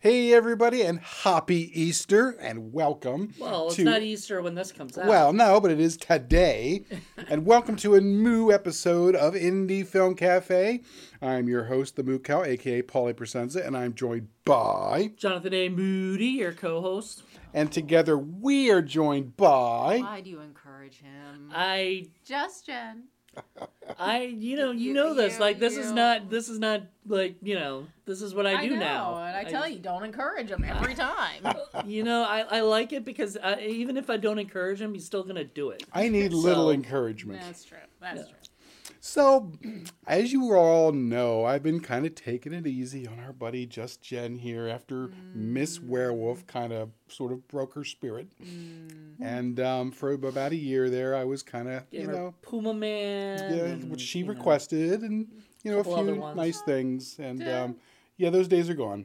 [0.00, 3.32] Hey, everybody, and happy Easter, and welcome.
[3.38, 5.06] Well, it's to, not Easter when this comes out.
[5.06, 6.84] Well, no, but it is today.
[7.28, 10.82] and welcome to a new episode of Indie Film Cafe.
[11.22, 13.14] I'm your host, the Moo Cow, aka Paul A.
[13.14, 15.12] Presenza, and I'm joined by.
[15.16, 15.68] Jonathan A.
[15.68, 17.22] Moody, your co-host.
[17.52, 20.00] And together we are joined by.
[20.00, 21.50] Why do you encourage him?
[21.54, 23.04] I, Just Jenn.
[23.98, 25.34] I, you know, you You- know this.
[25.34, 26.28] you- Like this is not.
[26.30, 27.86] This is not like you know.
[28.06, 29.16] This is what I do know, now.
[29.24, 31.42] and I tell you, don't encourage him every time.
[31.86, 35.04] You know, I, I like it because I, even if I don't encourage him, he's
[35.06, 35.84] still gonna do it.
[35.92, 37.40] I need little encouragement.
[37.42, 37.78] That's true.
[38.00, 38.24] That's Yeah.
[38.24, 38.34] true.
[39.06, 39.52] So,
[40.06, 44.00] as you all know, I've been kind of taking it easy on our buddy Just
[44.00, 48.28] Jenn here after Miss Werewolf kind of sort of broke her spirit.
[49.20, 53.54] And um, for about a year there, I was kind of, you know, Puma Man.
[53.54, 54.32] yeah, and, what she you know.
[54.32, 55.28] requested and,
[55.62, 57.16] you know, a Couple few nice things.
[57.18, 57.64] And Yeah.
[57.64, 57.76] um,
[58.16, 59.04] yeah, those days are gone.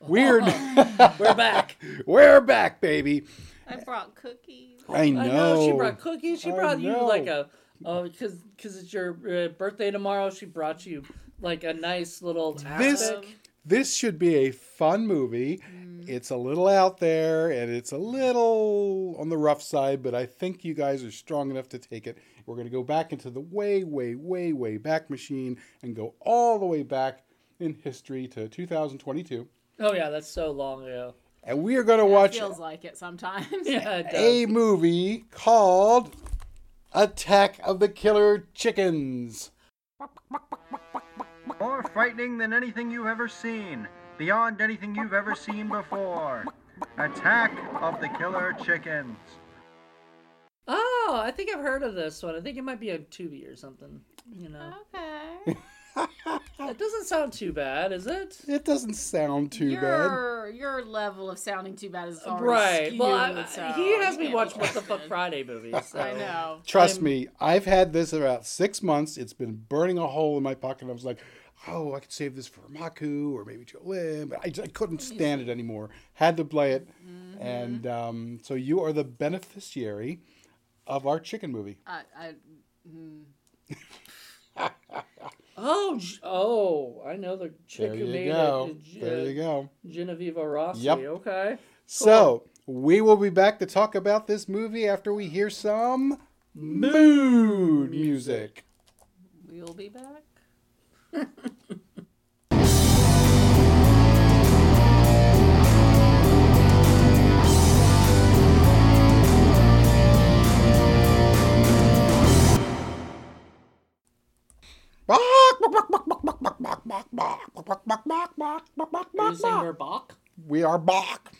[0.00, 0.44] Weird.
[1.18, 1.82] We're back.
[2.06, 3.24] We're back, baby.
[3.66, 4.80] I brought cookies.
[4.86, 5.20] I know.
[5.20, 6.42] I know she brought cookies.
[6.42, 7.48] She I brought you like a,
[7.84, 10.30] oh, because because it's your uh, birthday tomorrow.
[10.30, 11.02] She brought you
[11.40, 13.30] like a nice little This- outfit.
[13.64, 15.60] this should be a fun movie.
[16.06, 20.26] It's a little out there and it's a little on the rough side, but I
[20.26, 22.18] think you guys are strong enough to take it.
[22.44, 26.14] We're going to go back into the way, way, way, way back machine and go
[26.20, 27.22] all the way back
[27.58, 29.48] in history to 2022.
[29.80, 31.14] Oh yeah, that's so long ago.
[31.42, 33.46] And we are going to It watch feels like it sometimes.
[33.64, 34.14] Yeah, it does.
[34.14, 36.14] a movie called
[36.94, 39.50] Attack of the Killer Chickens.
[41.60, 43.88] More frightening than anything you've ever seen.
[44.16, 46.44] Beyond anything you've ever seen before.
[46.98, 49.16] Attack of the Killer Chickens.
[50.68, 52.36] Oh, I think I've heard of this one.
[52.36, 54.00] I think it might be a Tubi or something.
[54.32, 55.58] You know, Okay.
[56.58, 58.38] it doesn't sound too bad, is it?
[58.48, 59.80] It doesn't sound too bad.
[59.82, 62.86] your your level of sounding too bad is already Right.
[62.88, 63.00] skewed.
[63.00, 65.02] Well, I, so he has me watch What the Fuck.
[65.08, 65.74] Friday movies.
[65.86, 65.98] So.
[66.00, 66.60] I know.
[66.66, 69.16] Trust I'm- me, I've had this about six months.
[69.16, 70.88] It's been burning a hole in my pocket.
[70.88, 71.18] I was like,
[71.68, 75.00] oh, I could save this for Maku or maybe Jolene, but I, just- I couldn't
[75.00, 75.90] stand it anymore.
[76.14, 76.88] Had to play it.
[77.40, 80.20] And um, so you are the beneficiary
[80.86, 81.78] of our chicken movie.
[81.86, 82.34] I, I,
[82.88, 83.22] mm,
[85.56, 88.68] Oh, oh, I know the chick There who you made go.
[88.70, 88.82] it.
[88.82, 89.70] G- There uh, you go.
[89.86, 90.80] Genevieve Rossi.
[90.80, 90.98] Yep.
[90.98, 91.58] Okay.
[91.86, 96.18] So we will be back to talk about this movie after we hear some
[96.54, 98.64] mood music.
[99.48, 100.22] we'll be back.
[115.08, 115.16] you
[119.36, 120.14] saying we're Bach?
[120.46, 121.32] We are back.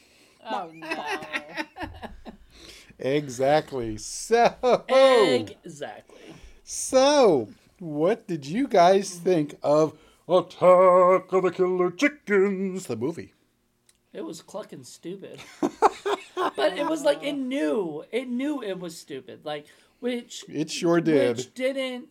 [0.46, 1.04] Oh no.
[2.98, 3.96] Exactly.
[3.96, 4.54] So,
[4.88, 6.34] Exactly.
[6.62, 7.48] so
[7.78, 9.94] what did you guys think of
[10.28, 13.32] Attack of the Killer Chickens, the movie?
[14.12, 15.40] It was clucking stupid.
[15.60, 18.04] but it was like it knew.
[18.12, 19.44] It knew it was stupid.
[19.44, 19.66] Like
[19.98, 21.38] which It sure did.
[21.38, 22.08] Which didn't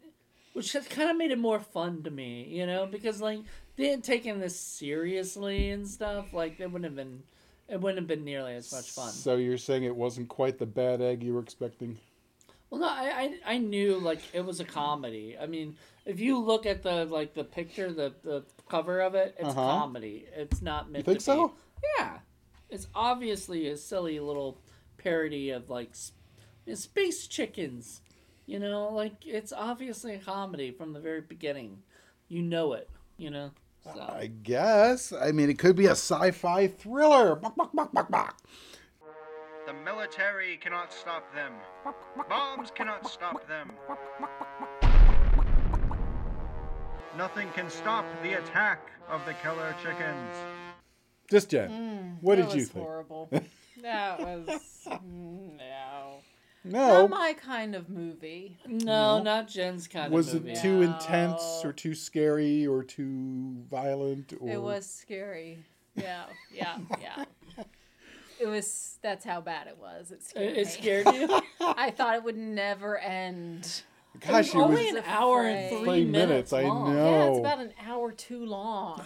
[0.53, 3.39] which has kind of made it more fun to me, you know, because like
[3.75, 7.23] they hadn't taken this seriously and stuff, like it wouldn't have been
[7.67, 9.09] it wouldn't have been nearly as much fun.
[9.11, 11.97] So you're saying it wasn't quite the bad egg you were expecting?
[12.69, 15.35] Well, no, I, I I knew like it was a comedy.
[15.39, 15.75] I mean,
[16.05, 19.53] if you look at the like the picture, the the cover of it, it's Uh-huh.
[19.79, 20.25] comedy.
[20.35, 21.47] It's not meant You think to so?
[21.49, 21.53] Be.
[21.99, 22.17] Yeah,
[22.69, 24.57] it's obviously a silly little
[24.97, 25.91] parody of like
[26.73, 28.01] space chickens.
[28.45, 31.77] You know, like it's obviously a comedy from the very beginning.
[32.27, 32.89] You know it.
[33.17, 33.51] You know.
[33.83, 33.99] So.
[33.99, 35.11] I guess.
[35.11, 37.35] I mean, it could be a sci-fi thriller.
[37.35, 38.37] Bok, bok, bok, bok, bok.
[39.65, 41.53] The military cannot stop them.
[42.29, 43.71] Bombs cannot stop them.
[47.17, 50.35] Nothing can stop the attack of the killer chickens.
[51.29, 52.17] Just Jenn.
[52.21, 52.85] what did you was think?
[52.85, 53.29] Horrible.
[53.81, 56.19] that was mm, no.
[56.65, 57.01] No.
[57.01, 58.57] Not my kind of movie.
[58.67, 60.51] no, not Jenn's kind Was of movie.
[60.51, 60.93] Was it too No.
[60.93, 64.33] intense or too scary or too violent?
[64.39, 64.49] Or...
[64.49, 65.59] It was scary.
[65.95, 66.23] Yeah,
[66.53, 67.25] yeah, yeah.
[68.39, 68.97] It was.
[69.01, 70.11] That's how bad it was.
[70.11, 70.61] It scared It, me.
[70.61, 71.41] it scared you.
[71.61, 73.83] I thought it would never end.
[74.19, 76.51] Gosh, it it was was only an hour and three, Three minutes.
[76.51, 76.93] minutes, I know.
[76.93, 79.01] Yeah, it's about an hour too long.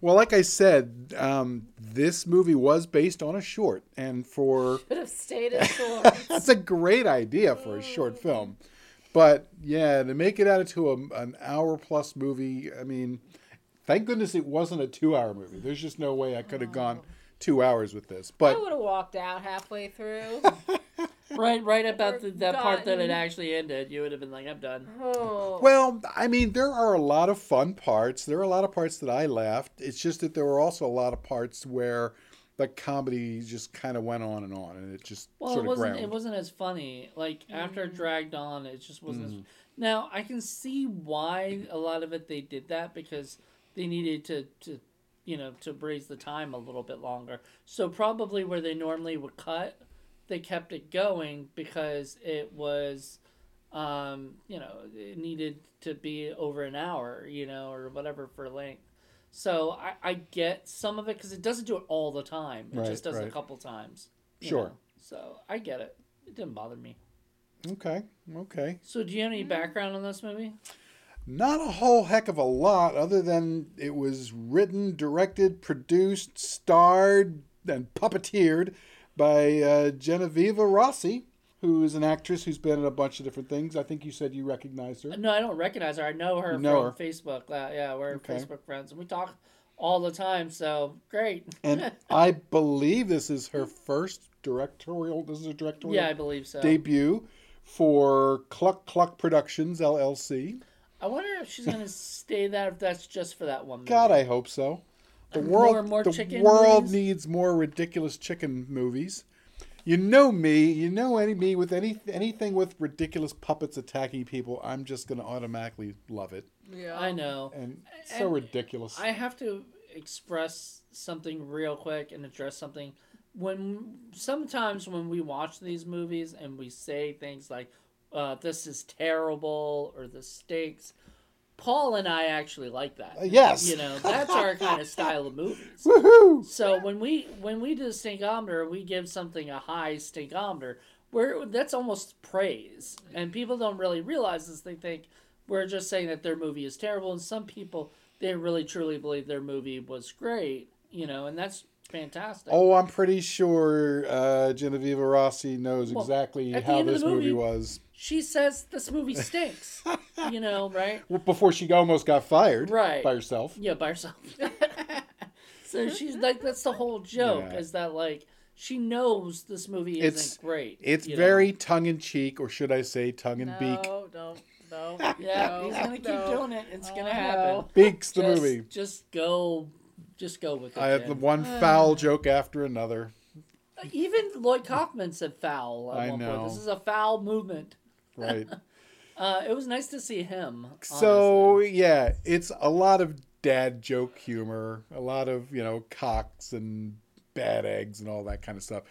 [0.00, 4.98] Well, like I said, um, this movie was based on a short, and for Could
[4.98, 6.04] have stayed in short.
[6.28, 8.56] that's a great idea for a short film.
[9.12, 13.20] But yeah, to make it out into a, an hour plus movie, I mean,
[13.86, 15.60] Thank goodness it wasn't a two-hour movie.
[15.60, 16.98] There's just no way I could have gone
[17.38, 18.30] two hours with this.
[18.30, 20.42] But I would have walked out halfway through.
[21.30, 24.46] Right, right about the, that part that it actually ended, you would have been like,
[24.46, 25.58] "I'm done." Oh.
[25.60, 28.24] Well, I mean, there are a lot of fun parts.
[28.24, 29.72] There are a lot of parts that I laughed.
[29.78, 32.14] It's just that there were also a lot of parts where
[32.58, 35.60] the comedy just kind of went on and on, and it just Well, sort it
[35.62, 35.92] of wasn't.
[35.92, 36.04] ground.
[36.04, 37.10] It wasn't as funny.
[37.16, 39.26] Like after it dragged on, it just wasn't.
[39.26, 39.38] Mm-hmm.
[39.40, 39.44] As,
[39.76, 43.38] now I can see why a lot of it they did that because
[43.74, 44.80] they needed to to
[45.26, 47.42] you know to raise the time a little bit longer.
[47.66, 49.78] So probably where they normally would cut,
[50.28, 53.18] they kept it going because it was,
[53.72, 58.48] um, you know, it needed to be over an hour, you know, or whatever for
[58.48, 58.82] length.
[59.32, 62.68] So I, I get some of it because it doesn't do it all the time.
[62.72, 64.08] It Right, just does it a couple times.
[64.40, 64.64] Sure.
[64.64, 64.72] know.
[65.02, 65.94] So I get it.
[66.26, 66.96] It didn't bother me.
[67.72, 68.02] Okay,
[68.34, 68.78] okay.
[68.82, 70.52] So do you have any background on this movie?
[71.26, 77.42] Not a whole heck of a lot, other than it was written, directed, produced, starred,
[77.66, 78.74] and puppeteered
[79.16, 81.24] by uh, Genevieve Rossi,
[81.62, 83.74] who is an actress who's been in a bunch of different things.
[83.76, 85.16] I think you said you recognized her.
[85.16, 86.04] No, I don't recognize her.
[86.04, 87.50] I know her You know from Facebook.
[87.50, 88.34] Uh, yeah, we're Okay.
[88.34, 89.36] Facebook friends, and we talk
[89.76, 90.48] all the time.
[90.48, 91.46] So great.
[91.64, 95.24] And I believe this is her first directorial.
[95.24, 96.60] This is a directorial yeah, I believe so.
[96.62, 97.26] debut
[97.64, 100.60] for Cluck Cluck Productions LLC.
[101.06, 102.68] I wonder if she's gonna stay there.
[102.70, 103.80] If that's just for that one.
[103.80, 103.90] Movie.
[103.90, 104.80] God, I hope so.
[105.32, 106.92] The More- world, more the chicken world movies?
[106.92, 109.22] needs more ridiculous chicken movies.
[109.84, 110.64] You know me.
[110.72, 114.60] You know any me with any anything with ridiculous puppets attacking people.
[114.64, 116.98] I'm just gonna automatically love it, yeah.
[116.98, 117.52] I know.
[117.54, 118.98] and it's so ridiculous.
[118.98, 119.64] I have to
[119.94, 122.94] express something real quick and address something.
[123.32, 127.70] When sometimes when we watch these movies and we say things like,
[128.16, 130.92] uh, "This is terrible" or the stinks,"
[131.56, 133.16] Paul and I actually like that.
[133.20, 133.68] Uh, yes.
[133.68, 135.58] you know that's our kind of style of movies.
[135.84, 136.44] Woohoo!
[136.44, 140.76] So when we when we do the stinkometer, we give something a high stinkometer.
[141.12, 144.60] Where that's almost praise, and people don't really realize this.
[144.60, 145.04] They think
[145.48, 149.26] we're just saying that their movie is terrible, and some people they really truly believe
[149.26, 150.68] their movie was great.
[150.90, 152.52] You know, and that's fantastic.
[152.52, 157.80] Oh, I'm pretty sure uh, Genevieve Rossi knows Well, exactly how this movie, movie- was.
[157.98, 159.82] She says this movie stinks.
[160.30, 161.02] you know, right?
[161.08, 163.02] Well, before she almost got fired Right.
[163.02, 163.56] by herself.
[163.58, 164.16] Yeah, by herself.
[165.66, 167.58] so she's like, that's the whole joke Yeah.
[167.58, 170.78] is that like she knows this movie It's- isn't great.
[170.82, 173.82] It's very tongue in cheek, or should I say tongue in beak?
[173.84, 174.96] No, don't, no.
[175.18, 176.36] Yeah, no, he's gonna keep no.
[176.36, 176.66] doing it.
[176.72, 177.64] It's Oh, gonna happen.
[177.74, 178.64] Beaks the just, movie.
[178.68, 179.68] Just go,
[180.18, 180.80] just go with it.
[180.82, 181.60] I have the one uh.
[181.60, 183.12] foul joke after another.
[183.92, 185.92] Even Lloyd Kaufman said foul.
[185.92, 186.36] At I one know.
[186.38, 186.48] Point.
[186.50, 187.76] This is a foul movement.
[188.16, 188.48] Right.
[189.18, 190.66] Uh, it was nice to see him.
[190.82, 191.78] so honestly.
[191.78, 196.98] yeah, it's a lot of dad joke humor, a lot of you know cocks and
[197.32, 198.82] bad eggs and all that kind of stuff.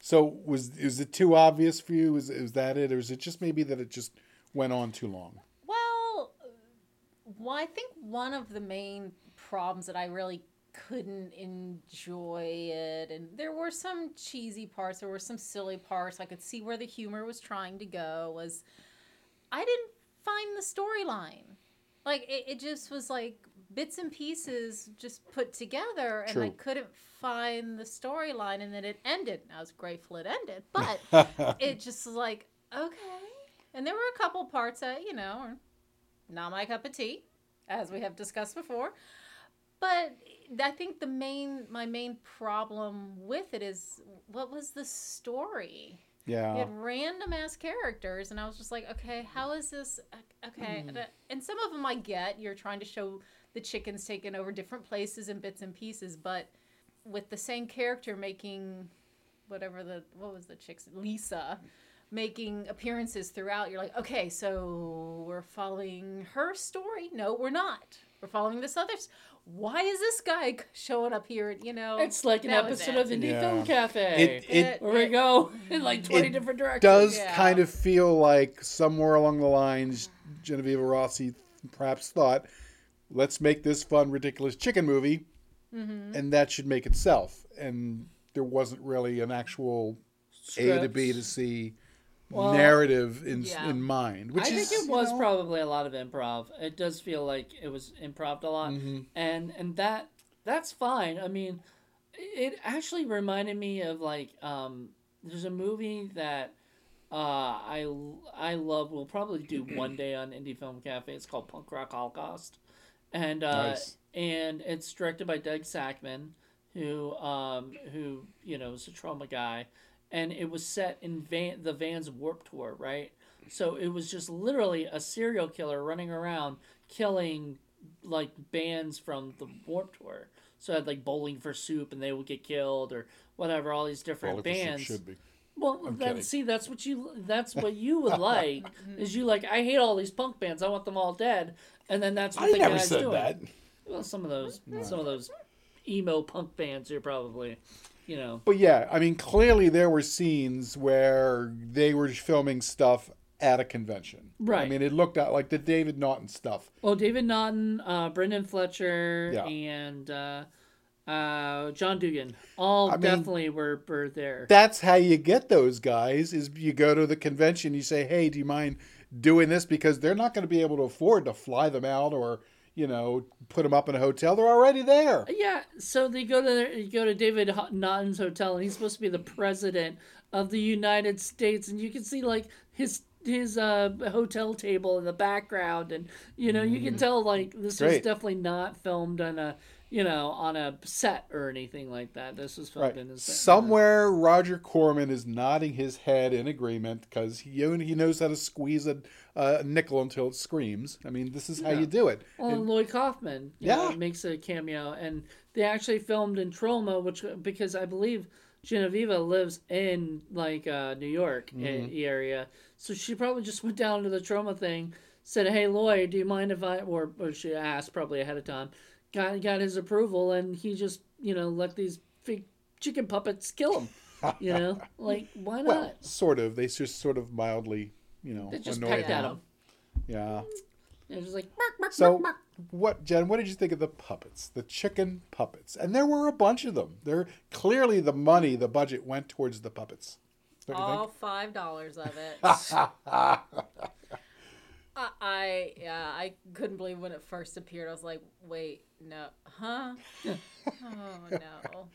[0.00, 2.16] So was is it too obvious for you?
[2.16, 4.12] Is is that it, or is it just maybe that it just
[4.54, 5.40] went on too long?
[5.66, 6.32] Well,
[7.38, 10.40] well, I think one of the main problems that I really
[10.88, 16.20] couldn't enjoy it, and there were some cheesy parts, there were some silly parts.
[16.20, 18.32] I could see where the humor was trying to go.
[18.34, 18.64] Was
[19.52, 19.90] I didn't
[20.24, 21.56] find the storyline.
[22.04, 23.38] Like it, it just was like
[23.72, 28.60] bits and pieces just put together, and I couldn't find the storyline.
[28.60, 29.40] And then it ended.
[29.48, 32.96] and I was grateful it ended, but it just was like okay.
[33.72, 35.56] And there were a couple parts that you know
[36.28, 37.24] not my cup of tea,
[37.68, 38.92] as we have discussed before.
[39.80, 40.16] But
[40.60, 45.98] I think the main my main problem with it is what was the story?
[46.26, 46.56] You yeah.
[46.56, 50.00] had random ass characters, and I was just like, okay, how is this?
[50.46, 50.96] Okay, Hmm.
[51.28, 52.40] and, some of them I get.
[52.40, 53.20] You're trying to show
[53.52, 56.48] the chickens taking over different places and bits and pieces, but
[57.04, 58.88] with the same character making
[59.48, 61.60] whatever the what was the chick's Lisa
[62.10, 63.70] making appearances throughout.
[63.70, 67.10] You're like, okay, so we're following her story.
[67.12, 67.98] No, we're not.
[68.20, 69.08] We're following this other's.
[69.44, 71.56] Why is this guy showing up here?
[71.62, 73.06] You know, it's like an episode it.
[73.06, 73.40] of Indie Yeah.
[73.40, 74.22] Film Cafe.
[74.22, 76.82] It it It- where we go in like twenty It different directions.
[76.82, 77.34] does Yeah.
[77.34, 80.08] kind of feel like somewhere along the lines,
[80.42, 81.34] Genevieve Rossi
[81.72, 82.46] perhaps thought,
[83.10, 85.24] let's make this fun, ridiculous chicken movie,
[85.74, 86.14] Mm-hmm.
[86.14, 87.44] and that should make itself.
[87.58, 89.98] And there wasn't really an actual
[90.56, 91.28] A to B to Scripts.
[91.28, 91.74] C
[92.30, 93.68] Well, narrative in Yeah.
[93.68, 94.32] in mind.
[94.32, 96.46] Which I is, think it was know, probably a lot of improv.
[96.60, 99.06] It does feel like it was improv a lot, Mhm.
[99.14, 100.08] and and that
[100.44, 101.18] that's fine.
[101.18, 101.60] I mean,
[102.14, 104.90] it actually reminded me of like um,
[105.22, 106.54] there's a movie that
[107.12, 107.86] uh, I
[108.34, 108.90] I love.
[108.90, 111.12] We'll probably do one day on Indie Film Cafe.
[111.14, 112.58] It's called Punk Rock Holocaust,
[113.12, 113.98] and uh, Nice.
[114.14, 116.30] and it's directed by Doug Sakmann,
[116.72, 119.66] who um who you know is a Troma guy,
[120.14, 123.10] and it was set in Van the Vans Warp Tour, right?
[123.48, 126.56] So it was just literally a serial killer running around
[126.88, 127.58] killing
[128.04, 130.28] like bands from the Warp Tour.
[130.60, 133.72] So I had like Bowling for Soup, and they would get killed or whatever.
[133.72, 134.82] All these different All of us bands.
[134.82, 135.16] should be.
[135.56, 136.22] Well, I'm that, kidding.
[136.22, 139.02] see, that's what you that's what you would like mm-hmm.
[139.02, 140.62] is you like I hate all these punk bands.
[140.62, 141.56] I want them all dead,
[141.88, 143.12] and then that's what I the never guy's said doing.
[143.12, 143.40] that.
[143.84, 145.28] Well, some of those some of those
[145.88, 147.58] emo punk bands are probably,
[148.06, 153.10] you know, But yeah, I mean, clearly there were scenes where they were filming stuff
[153.40, 154.30] at a convention.
[154.38, 154.62] Right.
[154.62, 156.70] I mean, it looked out like the David Naughton stuff.
[156.82, 159.44] well, David Naughton, uh, Brendan Fletcher, Yeah.
[159.44, 160.44] and uh,
[161.06, 164.46] uh, John Dugan all I mean- definitely were were there.
[164.48, 166.32] That's how you get those guys.
[166.32, 168.76] Is you go to the convention, you say, "Hey, do you mind
[169.20, 172.14] doing this?" Because they're not going to be able to afford to fly them out
[172.14, 172.40] or
[172.74, 174.36] you know put them up in a hotel.
[174.36, 175.24] They're already there.
[175.28, 178.96] Yeah, so they go to their, you go to David Naughton's hotel, and he's supposed
[178.96, 179.98] to be the president
[180.32, 185.04] of the United States, and you can see like his his uh, hotel table in
[185.04, 188.04] the background, and you know you can tell like this was Mm-hmm.
[188.04, 189.56] Definitely not filmed on a
[189.90, 192.36] you know on a set or anything like that.
[192.36, 192.96] This was filmed Right.
[192.98, 198.18] in his Somewhere, Roger Corman is nodding his head in agreement because he he knows
[198.20, 198.98] how to squeeze a,
[199.36, 200.98] a nickel until it screams.
[201.04, 201.80] I mean, this is how Yeah.
[201.80, 202.22] you do it.
[202.38, 203.96] Well, And- Lloyd Kaufman, you know, Yeah.
[203.96, 205.22] makes a cameo, and
[205.52, 208.26] they actually filmed in Troma, which because I believe
[208.64, 211.92] Genevieve lives in like uh, New York Mm-hmm.
[211.94, 212.46] area,
[212.78, 216.24] so she probably just went down to the Troma thing, said, "Hey Lloyd, do you
[216.24, 218.70] mind if I?" Or, or she asked probably ahead of time,
[219.14, 222.46] got got his approval, and he just you know let these fake
[222.80, 223.88] chicken puppets kill him.
[224.40, 225.66] You know, like why not?
[225.66, 226.56] well, sort of.
[226.56, 227.92] They just sort of mildly,
[228.22, 229.30] you know, they just annoyed at him.
[229.32, 229.40] him.
[230.08, 230.42] Yeah.
[231.08, 232.36] They're just like, "Bark, bark, So, bark, bark."
[232.70, 233.28] what, Jenn?
[233.28, 235.76] What did you think of the puppets, the chicken puppets?
[235.76, 236.96] And there were a bunch of them.
[237.04, 240.18] There clearly the money, the budget went towards the puppets.
[240.72, 241.18] All think?
[241.20, 242.38] five dollars of it.
[244.96, 247.88] I, I yeah, I couldn't believe when it first appeared.
[247.88, 249.94] I was like, wait, no, huh?
[250.26, 251.88] oh no,